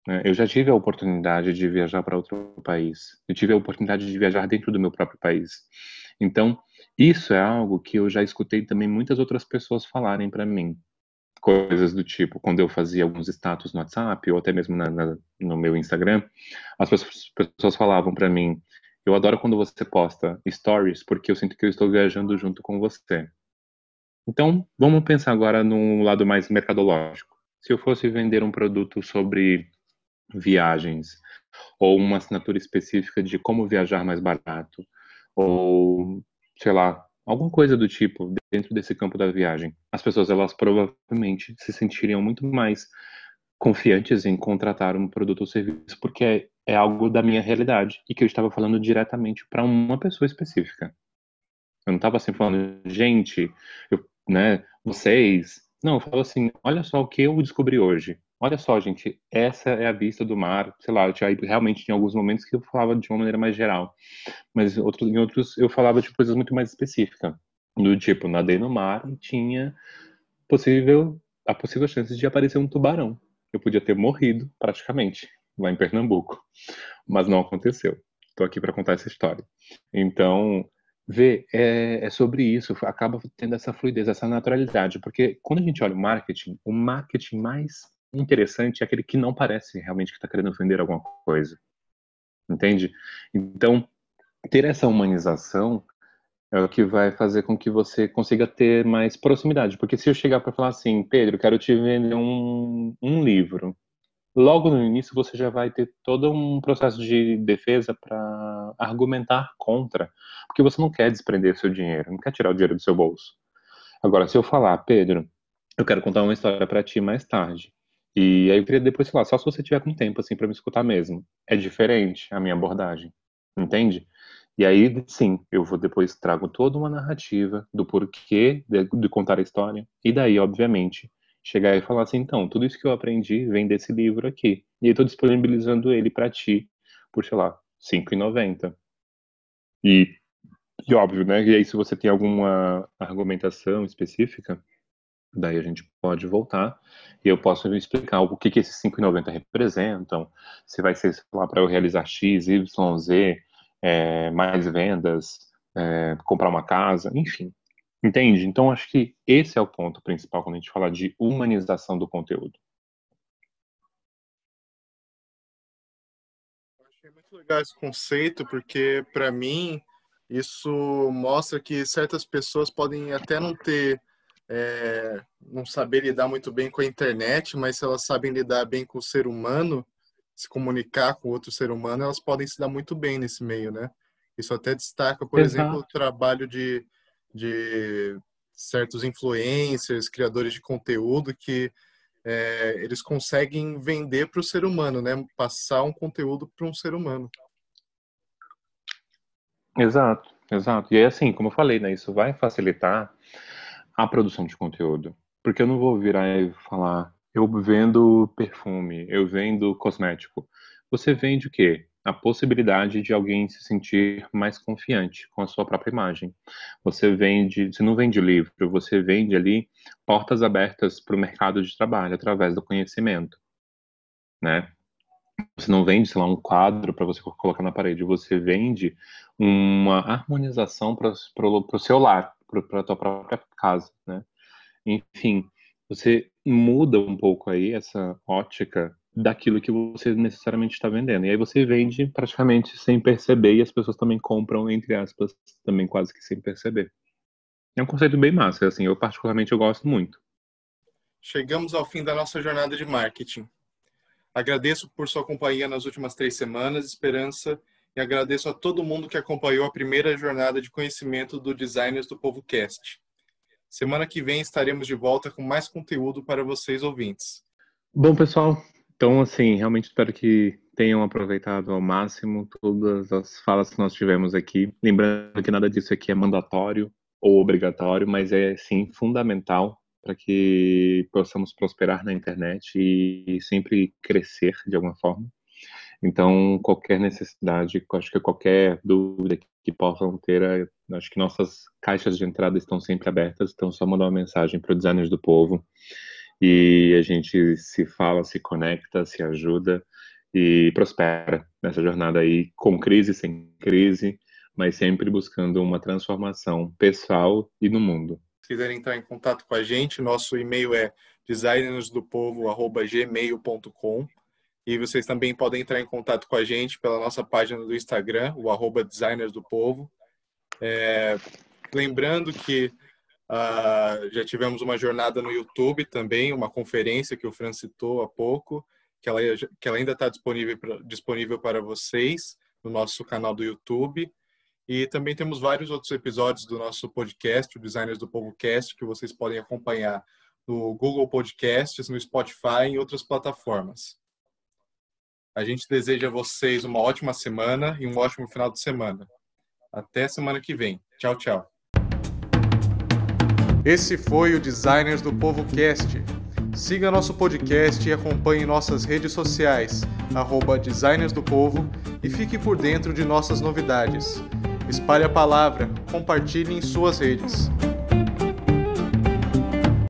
Né? 0.08 0.22
Eu 0.26 0.34
já 0.34 0.48
tive 0.48 0.70
a 0.70 0.76
oportunidade 0.76 1.54
de 1.54 1.68
viajar 1.68 2.04
para 2.04 2.18
outro 2.18 2.62
país. 2.64 3.22
Eu 3.28 3.36
tive 3.36 3.54
a 3.54 3.58
oportunidade 3.58 4.06
de 4.06 4.18
viajar 4.18 4.48
dentro 4.48 4.72
do 4.72 4.80
meu 4.80 4.92
próprio 4.92 5.20
país. 5.20 5.64
Então, 6.20 6.58
isso 6.98 7.34
é 7.34 7.42
algo 7.42 7.80
que 7.80 7.98
eu 7.98 8.10
já 8.10 8.24
escutei 8.24 8.62
também 8.66 8.88
muitas 8.88 9.20
outras 9.20 9.44
pessoas 9.44 9.86
falarem 9.86 10.30
para 10.30 10.46
mim 10.46 10.78
coisas 11.46 11.94
do 11.94 12.04
tipo, 12.04 12.40
quando 12.40 12.60
eu 12.60 12.68
fazia 12.68 13.04
alguns 13.04 13.28
status 13.28 13.72
no 13.72 13.80
WhatsApp 13.80 14.32
ou 14.32 14.40
até 14.40 14.52
mesmo 14.52 14.76
na, 14.76 14.90
na, 14.90 15.16
no 15.40 15.56
meu 15.56 15.78
Instagram, 15.78 16.24
as 16.80 16.90
pessoas, 16.90 17.32
pessoas 17.36 17.76
falavam 17.76 18.16
para 18.16 18.28
mim: 18.28 18.60
Eu 19.06 19.14
adoro 19.14 19.40
quando 19.40 19.56
você 19.56 19.86
posta 19.86 20.42
stories 20.50 21.04
porque 21.04 21.30
eu 21.30 21.36
sinto 21.36 21.56
que 21.56 21.64
eu 21.64 21.70
estou 21.70 21.92
viajando 21.92 22.36
junto 22.36 22.64
com 22.64 22.80
você. 22.80 23.30
Então, 24.28 24.68
vamos 24.76 25.04
pensar 25.04 25.34
agora 25.34 25.64
num 25.64 26.02
lado 26.02 26.26
mais 26.26 26.50
mercadológico. 26.50 27.38
Se 27.62 27.72
eu 27.72 27.78
fosse 27.78 28.10
vender 28.10 28.42
um 28.42 28.52
produto 28.52 29.04
sobre 29.04 29.68
viagens 30.34 31.10
ou 31.80 31.96
uma 31.96 32.18
assinatura 32.18 32.58
específica 32.58 33.22
de 33.22 33.38
como 33.38 33.68
viajar 33.68 34.04
mais 34.04 34.20
barato 34.20 34.84
ou 35.36 36.24
sei 36.58 36.72
lá, 36.72 37.06
alguma 37.26 37.50
coisa 37.50 37.76
do 37.76 37.88
tipo 37.88 38.34
dentro 38.52 38.74
desse 38.74 38.94
campo 38.96 39.18
da 39.18 39.32
viagem, 39.32 39.76
as 39.92 40.02
pessoas 40.02 40.30
elas 40.30 40.54
provavelmente 40.54 41.56
se 41.60 41.74
sentiriam 41.74 42.22
muito 42.22 42.46
mais 42.46 42.88
confiantes 43.58 44.26
em 44.26 44.38
contratar 44.38 44.96
um 44.96 45.08
produto 45.08 45.42
ou 45.42 45.48
serviço 45.48 45.98
porque 46.02 46.24
é, 46.24 46.48
é 46.68 46.76
algo 46.76 47.10
da 47.10 47.24
minha 47.24 47.42
realidade 47.42 48.02
e 48.10 48.14
que 48.14 48.24
eu 48.24 48.28
estava 48.28 48.52
falando 48.52 48.80
diretamente 48.80 49.46
para 49.50 49.64
uma 49.64 50.00
pessoa 50.00 50.26
específica. 50.26 50.96
Eu 51.86 51.92
não 51.92 51.98
estava 51.98 52.18
assim 52.18 52.34
falando, 52.34 52.82
gente, 52.86 53.52
eu, 53.92 54.04
né, 54.28 54.64
vocês. 54.84 55.62
Não, 55.84 55.96
eu 55.96 56.00
falo 56.00 56.22
assim, 56.22 56.52
olha 56.64 56.84
só 56.84 57.02
o 57.02 57.08
que 57.08 57.22
eu 57.22 57.40
descobri 57.42 57.78
hoje. 57.78 58.20
Olha 58.46 58.60
só, 58.60 58.80
gente, 58.80 59.20
essa 59.32 59.72
é 59.72 59.88
a 59.88 59.92
vista 59.92 60.24
do 60.24 60.38
mar. 60.38 60.72
Sei 60.80 60.94
lá, 60.94 61.12
tinha, 61.12 61.36
realmente 61.42 61.84
tinha 61.84 61.96
alguns 61.96 62.14
momentos 62.14 62.46
que 62.46 62.56
eu 62.56 62.62
falava 62.62 62.96
de 62.96 63.10
uma 63.10 63.18
maneira 63.18 63.40
mais 63.40 63.56
geral, 63.56 63.96
mas 64.54 64.78
outros, 64.78 65.10
em 65.10 65.18
outros 65.18 65.58
eu 65.58 65.68
falava 65.68 66.00
de 66.00 66.14
coisas 66.14 66.36
muito 66.36 66.54
mais 66.54 66.70
específicas. 66.70 67.34
Do 67.76 67.98
tipo, 67.98 68.28
nadei 68.28 68.60
no 68.60 68.70
mar 68.70 69.04
e 69.10 69.18
tinha 69.18 69.74
possível, 70.48 71.20
a 71.48 71.56
possível 71.56 71.88
chance 71.88 72.16
de 72.16 72.28
aparecer 72.28 72.60
um 72.60 72.68
tubarão. 72.68 73.20
Eu 73.52 73.60
podia 73.60 73.82
ter 73.82 73.96
morrido, 73.96 74.48
praticamente, 74.60 75.28
lá 75.58 75.72
em 75.72 75.76
Pernambuco, 75.76 76.40
mas 77.08 77.28
não 77.28 77.40
aconteceu. 77.40 77.98
Estou 78.30 78.46
aqui 78.46 78.62
para 78.62 78.72
contar 78.72 78.94
essa 78.94 79.08
história. 79.08 79.44
Então, 79.92 80.70
Vê, 81.08 81.46
é, 81.54 82.06
é, 82.06 82.10
sobre 82.10 82.44
isso, 82.44 82.76
acaba 82.84 83.20
tendo 83.38 83.54
essa 83.54 83.72
fluidez, 83.72 84.08
essa 84.08 84.28
naturalidade, 84.28 84.98
porque 85.00 85.38
quando 85.44 85.60
a 85.60 85.62
gente 85.62 85.84
olha 85.84 85.94
o 85.94 86.00
marketing, 86.00 86.60
o 86.66 86.72
marketing 86.72 87.38
mais 87.38 87.95
interessante 88.16 88.82
é 88.82 88.86
aquele 88.86 89.04
que 89.04 89.18
não 89.18 89.34
parece 89.34 89.80
realmente 89.80 90.12
que 90.12 90.18
está 90.18 90.28
querendo 90.28 90.54
vender 90.54 90.80
alguma 90.80 91.02
coisa. 91.26 91.58
Entende? 92.50 92.92
Então, 93.34 93.88
ter 94.50 94.66
essa 94.66 94.88
humanização 94.88 95.84
é 96.52 96.62
o 96.62 96.70
que 96.70 96.84
vai 96.84 97.12
fazer 97.12 97.44
com 97.44 97.58
que 97.58 97.70
você 97.70 98.08
consiga 98.08 98.48
ter 98.48 98.86
mais 98.86 99.18
proximidade. 99.18 99.78
Porque 99.78 99.98
se 99.98 100.10
eu 100.10 100.14
chegar 100.14 100.40
para 100.40 100.54
falar 100.54 100.70
assim, 100.70 101.04
Pedro, 101.04 101.38
quero 101.38 101.58
te 101.58 101.76
vender 101.76 102.16
um, 102.16 102.96
um 103.02 103.24
livro, 103.24 103.76
logo 104.36 104.70
no 104.70 104.84
início 104.84 105.14
você 105.14 105.36
já 105.38 105.50
vai 105.50 105.72
ter 105.72 105.92
todo 106.04 106.32
um 106.32 106.62
processo 106.62 107.02
de 107.02 107.38
defesa 107.38 107.94
para 108.00 108.74
argumentar 108.78 109.52
contra, 109.58 110.10
porque 110.48 110.62
você 110.62 110.82
não 110.82 110.92
quer 110.92 111.12
desprender 111.12 111.58
seu 111.58 111.70
dinheiro, 111.70 112.12
não 112.12 112.20
quer 112.20 112.32
tirar 112.32 112.52
o 112.52 112.54
dinheiro 112.54 112.76
do 112.76 112.82
seu 112.82 112.96
bolso. 112.96 113.34
Agora, 114.04 114.28
se 114.28 114.38
eu 114.38 114.44
falar, 114.44 114.78
Pedro, 114.80 115.28
eu 115.78 115.84
quero 115.84 116.02
contar 116.02 116.24
uma 116.24 116.34
história 116.34 116.66
para 116.68 116.84
ti 116.84 117.02
mais 117.02 117.26
tarde. 117.26 117.74
E 118.16 118.50
aí 118.50 118.58
eu 118.58 118.66
queria 118.66 118.80
depois 118.80 119.10
falar, 119.10 119.26
só 119.26 119.38
se 119.38 119.46
você 119.46 119.62
tiver 119.62 119.82
com 119.82 119.94
tempo, 119.94 120.22
assim, 120.22 120.36
para 120.36 120.48
me 120.48 120.54
escutar 120.54 120.84
mesmo. 120.84 121.26
É 121.48 121.56
diferente 121.56 122.28
a 122.32 122.40
minha 122.40 122.54
abordagem, 122.54 123.14
entende? 123.58 124.08
E 124.58 124.66
aí, 124.66 125.04
sim, 125.08 125.40
eu 125.52 125.66
vou 125.66 125.78
depois 125.78 126.16
trago 126.16 126.48
toda 126.48 126.78
uma 126.78 126.90
narrativa 126.90 127.68
do 127.74 127.86
porquê 127.86 128.64
de, 128.70 128.86
de, 128.86 129.10
contar 129.10 129.38
a 129.38 129.42
história. 129.42 129.86
E 130.04 130.14
daí, 130.14 130.40
obviamente, 130.40 131.12
chegar 131.44 131.76
e 131.76 131.82
falar 131.82 132.04
assim, 132.04 132.18
então, 132.18 132.48
tudo 132.48 132.66
isso 132.66 132.80
que 132.80 132.88
eu 132.88 132.94
aprendi 132.94 133.46
vem 133.48 133.68
desse 133.68 133.92
livro 133.92 134.28
aqui. 134.28 134.64
E 134.82 134.88
eu 134.88 134.92
estou 134.92 135.06
disponibilizando 135.06 135.92
ele 135.92 136.10
para 136.10 136.30
ti 136.30 136.70
por, 137.12 137.26
sei 137.26 137.38
lá, 137.38 137.50
R$ 137.50 138.00
5,90. 138.00 138.74
E, 139.84 140.16
e 140.88 140.96
óbvio, 140.96 141.26
né? 141.26 141.44
E 141.44 141.56
aí, 141.56 141.66
se 141.66 141.76
você 141.76 141.96
tem 141.96 142.10
alguma 142.10 142.90
argumentação 142.98 143.84
específica, 143.84 144.64
Daí 145.36 145.58
a 145.58 145.62
gente 145.62 145.84
pode 146.02 146.26
voltar 146.26 146.80
e 147.24 147.28
eu 147.28 147.38
posso 147.38 147.74
explicar 147.76 148.22
o 148.22 148.38
que, 148.38 148.50
que 148.50 148.60
esses 148.60 148.82
5,90 148.82 149.32
representam, 149.32 150.32
se 150.66 150.82
vai 150.82 150.96
ser 150.96 151.14
para 151.30 151.62
eu 151.62 151.68
realizar 151.68 152.06
X, 152.06 152.48
Y, 152.48 152.98
Z, 152.98 153.44
é, 153.82 154.32
mais 154.32 154.66
vendas, 154.66 155.52
é, 155.76 156.18
comprar 156.24 156.50
uma 156.50 156.64
casa, 156.64 157.12
enfim. 157.14 157.54
Entende? 158.04 158.46
Então 158.46 158.72
acho 158.72 158.90
que 158.90 159.16
esse 159.26 159.58
é 159.58 159.62
o 159.62 159.68
ponto 159.68 160.02
principal 160.02 160.44
quando 160.44 160.56
a 160.56 160.60
gente 160.60 160.72
fala 160.72 160.90
de 160.90 161.16
humanização 161.20 161.98
do 161.98 162.08
conteúdo. 162.08 162.58
Achei 166.88 167.10
muito 167.10 167.36
legal 167.36 167.62
esse 167.62 167.76
conceito, 167.76 168.46
porque 168.46 169.04
para 169.12 169.32
mim 169.32 169.82
isso 170.30 170.70
mostra 171.12 171.60
que 171.60 171.86
certas 171.86 172.24
pessoas 172.24 172.70
podem 172.70 173.12
até 173.12 173.40
não 173.40 173.56
ter 173.56 174.00
é, 174.50 175.24
não 175.42 175.66
saber 175.66 176.04
lidar 176.04 176.28
muito 176.28 176.52
bem 176.52 176.70
com 176.70 176.82
a 176.82 176.86
internet, 176.86 177.58
mas 177.58 177.78
se 177.78 177.86
elas 177.86 178.06
sabem 178.06 178.32
lidar 178.32 178.66
bem 178.66 178.86
com 178.86 179.00
o 179.00 179.02
ser 179.02 179.28
humano, 179.28 179.86
se 180.36 180.48
comunicar 180.50 181.16
com 181.16 181.30
outro 181.30 181.52
ser 181.52 181.72
humano, 181.72 182.04
elas 182.04 182.20
podem 182.20 182.46
se 182.46 182.60
dar 182.60 182.68
muito 182.68 182.94
bem 182.96 183.18
nesse 183.18 183.44
meio, 183.44 183.72
né? 183.72 183.90
Isso 184.38 184.54
até 184.54 184.76
destaca, 184.76 185.26
por 185.26 185.40
Exato. 185.40 185.62
exemplo, 185.62 185.80
o 185.80 185.88
trabalho 185.88 186.46
de, 186.46 186.86
de 187.34 188.20
certos 188.52 189.04
influencers, 189.04 190.10
criadores 190.10 190.54
de 190.54 190.62
conteúdo 190.62 191.36
que 191.36 191.72
é, 192.24 192.76
eles 192.84 193.02
conseguem 193.02 193.80
vender 193.80 194.30
para 194.30 194.40
o 194.40 194.44
ser 194.44 194.66
humano, 194.66 195.02
né? 195.02 195.12
Passar 195.38 195.84
um 195.84 195.94
conteúdo 195.94 196.52
para 196.56 196.68
um 196.68 196.74
ser 196.74 196.94
humano. 196.94 197.30
Exato, 199.78 200.34
exato. 200.52 200.94
E 200.94 200.98
é 200.98 201.06
assim, 201.06 201.32
como 201.32 201.50
eu 201.50 201.54
falei, 201.54 201.80
né? 201.80 201.94
Isso 201.94 202.14
vai 202.14 202.34
facilitar 202.34 203.14
a 203.96 204.08
produção 204.08 204.46
de 204.46 204.58
conteúdo. 204.58 205.16
Porque 205.44 205.62
eu 205.62 205.68
não 205.68 205.80
vou 205.80 206.00
virar 206.00 206.28
e 206.40 206.52
falar, 206.68 207.14
eu 207.34 207.48
vendo 207.62 208.32
perfume, 208.36 209.06
eu 209.10 209.28
vendo 209.28 209.76
cosmético. 209.76 210.48
Você 210.90 211.14
vende 211.14 211.48
o 211.48 211.52
quê? 211.52 211.88
A 212.04 212.14
possibilidade 212.14 213.02
de 213.02 213.14
alguém 213.14 213.50
se 213.50 213.64
sentir 213.64 214.28
mais 214.32 214.58
confiante 214.58 215.28
com 215.32 215.42
a 215.42 215.48
sua 215.48 215.66
própria 215.66 215.92
imagem. 215.92 216.34
Você 216.84 217.16
vende, 217.16 217.74
você 217.74 217.82
não 217.82 217.96
vende 217.96 218.22
livro, 218.22 218.70
você 218.70 219.02
vende 219.02 219.36
ali 219.36 219.68
portas 220.06 220.44
abertas 220.44 221.00
para 221.00 221.16
o 221.16 221.20
mercado 221.20 221.64
de 221.64 221.76
trabalho 221.76 222.16
através 222.16 222.54
do 222.54 222.62
conhecimento, 222.62 223.38
né? 224.42 224.72
Você 225.58 225.70
não 225.70 225.84
vende, 225.84 226.08
sei 226.08 226.22
lá, 226.22 226.28
um 226.28 226.36
quadro 226.36 226.94
para 226.94 227.06
você 227.06 227.22
colocar 227.22 227.64
na 227.64 227.72
parede, 227.72 228.04
você 228.04 228.40
vende 228.40 228.96
uma 229.38 230.00
harmonização 230.00 230.96
para 230.96 231.12
o 231.12 231.80
seu 231.80 232.00
lar, 232.00 232.35
para 232.64 232.82
a 232.82 232.84
tua 232.84 232.96
própria 232.96 233.42
casa, 233.58 233.92
né? 234.06 234.24
Enfim, 234.86 235.44
você 235.90 236.30
muda 236.46 237.00
um 237.00 237.18
pouco 237.18 237.50
aí 237.50 237.74
essa 237.74 238.20
ótica 238.28 238.96
daquilo 239.16 239.62
que 239.62 239.72
você 239.72 240.14
necessariamente 240.14 240.74
está 240.74 240.90
vendendo. 240.90 241.26
E 241.26 241.30
aí 241.30 241.38
você 241.38 241.66
vende 241.66 242.06
praticamente 242.08 242.78
sem 242.78 243.00
perceber 243.00 243.56
e 243.56 243.62
as 243.62 243.72
pessoas 243.72 243.96
também 243.96 244.20
compram, 244.20 244.70
entre 244.70 244.94
aspas, 244.94 245.34
também 245.64 245.88
quase 245.88 246.14
que 246.14 246.22
sem 246.22 246.42
perceber. 246.42 246.92
É 247.78 247.82
um 247.82 247.86
conceito 247.86 248.18
bem 248.18 248.32
massa, 248.32 248.68
assim, 248.68 248.86
eu 248.86 248.96
particularmente 248.96 249.52
eu 249.52 249.58
gosto 249.58 249.88
muito. 249.88 250.20
Chegamos 251.22 251.74
ao 251.74 251.86
fim 251.86 252.04
da 252.04 252.14
nossa 252.14 252.42
jornada 252.42 252.76
de 252.76 252.86
marketing. 252.86 253.50
Agradeço 254.34 254.90
por 254.90 255.08
sua 255.08 255.26
companhia 255.26 255.68
nas 255.68 255.86
últimas 255.86 256.14
três 256.14 256.36
semanas, 256.36 256.86
Esperança, 256.86 257.60
e 257.96 258.02
agradeço 258.02 258.50
a 258.50 258.54
todo 258.54 258.84
mundo 258.84 259.08
que 259.08 259.18
acompanhou 259.18 259.66
a 259.66 259.72
primeira 259.72 260.18
jornada 260.18 260.62
de 260.62 260.70
conhecimento 260.70 261.40
do 261.40 261.54
Designers 261.54 262.08
do 262.08 262.18
Povo 262.18 262.44
Cast. 262.44 263.00
Semana 263.70 264.06
que 264.06 264.22
vem 264.22 264.42
estaremos 264.42 264.86
de 264.86 264.96
volta 264.96 265.32
com 265.32 265.42
mais 265.42 265.68
conteúdo 265.68 266.24
para 266.24 266.44
vocês 266.44 266.84
ouvintes. 266.84 267.44
Bom, 267.94 268.14
pessoal, 268.14 268.62
então 268.96 269.22
assim, 269.22 269.56
realmente 269.56 269.86
espero 269.86 270.12
que 270.12 270.60
tenham 270.76 271.02
aproveitado 271.02 271.72
ao 271.72 271.80
máximo 271.80 272.48
todas 272.62 273.14
as 273.14 273.40
falas 273.40 273.70
que 273.70 273.80
nós 273.80 273.94
tivemos 273.94 274.36
aqui. 274.36 274.74
Lembrando 274.84 275.42
que 275.42 275.52
nada 275.52 275.70
disso 275.70 275.94
aqui 275.94 276.12
é 276.12 276.16
mandatório 276.16 276.92
ou 277.22 277.40
obrigatório, 277.40 278.08
mas 278.08 278.34
é 278.34 278.58
sim 278.58 278.92
fundamental 278.94 279.82
para 280.04 280.14
que 280.14 281.08
possamos 281.12 281.54
prosperar 281.54 282.04
na 282.04 282.14
internet 282.14 282.74
e 282.76 283.42
sempre 283.42 283.94
crescer 284.04 284.54
de 284.68 284.76
alguma 284.76 284.96
forma. 284.96 285.28
Então, 286.06 286.60
qualquer 286.62 287.00
necessidade, 287.00 287.84
acho 287.94 288.12
que 288.12 288.20
qualquer 288.20 288.80
dúvida 288.84 289.40
que 289.64 289.72
possam 289.72 290.16
ter, 290.20 290.70
acho 290.94 291.10
que 291.10 291.18
nossas 291.18 291.64
caixas 291.82 292.16
de 292.16 292.24
entrada 292.24 292.60
estão 292.60 292.80
sempre 292.80 293.10
abertas, 293.10 293.52
então 293.52 293.72
só 293.72 293.88
mandar 293.88 294.06
uma 294.06 294.12
mensagem 294.12 294.60
para 294.60 294.72
o 294.72 294.76
Designers 294.76 295.10
do 295.10 295.18
Povo 295.18 295.66
e 296.40 296.96
a 296.96 297.02
gente 297.02 297.58
se 297.58 297.88
fala, 297.88 298.24
se 298.24 298.40
conecta, 298.40 299.04
se 299.04 299.24
ajuda 299.24 299.84
e 300.32 300.72
prospera 300.76 301.44
nessa 301.64 301.82
jornada 301.82 302.20
aí, 302.20 302.52
com 302.56 302.80
crise, 302.80 303.12
sem 303.12 303.52
crise, 303.60 304.20
mas 304.56 304.76
sempre 304.76 305.10
buscando 305.10 305.60
uma 305.60 305.80
transformação 305.80 306.72
pessoal 306.78 307.50
e 307.60 307.68
no 307.68 307.80
mundo. 307.80 308.22
Se 308.44 308.50
quiserem 308.50 308.78
entrar 308.78 308.96
em 308.96 309.02
contato 309.02 309.44
com 309.48 309.56
a 309.56 309.64
gente, 309.64 310.04
nosso 310.04 310.38
e-mail 310.38 310.76
é 310.76 310.94
designersdopovo@gmail.com 311.28 314.08
e 314.66 314.78
vocês 314.80 315.06
também 315.06 315.36
podem 315.36 315.62
entrar 315.62 315.80
em 315.80 315.86
contato 315.86 316.28
com 316.28 316.36
a 316.36 316.44
gente 316.44 316.80
pela 316.80 317.00
nossa 317.00 317.24
página 317.24 317.64
do 317.64 317.76
Instagram, 317.76 318.34
o 318.36 318.50
arroba 318.50 318.84
Designers 318.84 319.32
do 319.32 319.44
Povo. 319.44 319.92
É, 320.60 321.18
lembrando 321.74 322.34
que 322.34 322.72
uh, 323.30 324.10
já 324.12 324.26
tivemos 324.26 324.62
uma 324.62 324.78
jornada 324.78 325.22
no 325.22 325.32
YouTube 325.32 325.86
também, 325.86 326.34
uma 326.34 326.50
conferência 326.50 327.16
que 327.16 327.28
o 327.28 327.32
Fran 327.32 327.54
citou 327.54 328.02
há 328.02 328.10
pouco, 328.10 328.66
que 329.02 329.08
ela, 329.08 329.20
que 329.60 329.68
ela 329.68 329.78
ainda 329.78 329.92
está 329.92 330.10
disponível, 330.10 330.58
disponível 330.84 331.38
para 331.38 331.62
vocês 331.62 332.36
no 332.64 332.72
nosso 332.72 333.06
canal 333.06 333.36
do 333.36 333.44
YouTube. 333.44 334.12
E 334.68 334.88
também 334.88 335.16
temos 335.16 335.40
vários 335.40 335.70
outros 335.70 335.92
episódios 335.92 336.48
do 336.48 336.58
nosso 336.58 336.90
podcast, 336.90 337.56
o 337.56 337.62
Designers 337.62 338.00
do 338.00 338.08
Povo 338.08 338.34
Cast, 338.36 338.76
que 338.76 338.84
vocês 338.84 339.14
podem 339.14 339.38
acompanhar 339.38 340.04
no 340.48 340.74
Google 340.74 341.08
Podcasts, 341.08 341.88
no 341.88 342.00
Spotify 342.00 342.64
e 342.64 342.70
em 342.70 342.78
outras 342.80 343.04
plataformas. 343.04 343.96
A 345.38 345.44
gente 345.44 345.68
deseja 345.70 346.08
a 346.08 346.10
vocês 346.10 346.64
uma 346.64 346.80
ótima 346.80 347.12
semana 347.12 347.76
e 347.78 347.86
um 347.86 347.98
ótimo 347.98 348.26
final 348.26 348.50
de 348.50 348.58
semana. 348.58 349.06
Até 349.70 350.08
semana 350.08 350.40
que 350.40 350.56
vem. 350.56 350.80
Tchau, 350.98 351.14
tchau. 351.18 351.46
Esse 353.66 353.98
foi 353.98 354.34
o 354.34 354.40
Designers 354.40 355.02
do 355.02 355.12
Povo 355.12 355.44
Cast. 355.54 356.02
Siga 356.56 356.90
nosso 356.90 357.14
podcast 357.16 357.86
e 357.86 357.92
acompanhe 357.92 358.46
nossas 358.46 358.86
redes 358.86 359.12
sociais, 359.12 359.82
arroba 360.16 360.58
Designers 360.58 361.12
do 361.12 361.22
Povo, 361.22 361.70
e 362.02 362.10
fique 362.10 362.38
por 362.38 362.56
dentro 362.56 362.94
de 362.94 363.04
nossas 363.04 363.42
novidades. 363.42 364.24
Espalhe 364.70 365.04
a 365.04 365.10
palavra, 365.10 365.70
compartilhe 365.92 366.54
em 366.54 366.62
suas 366.62 367.00
redes. 367.00 367.50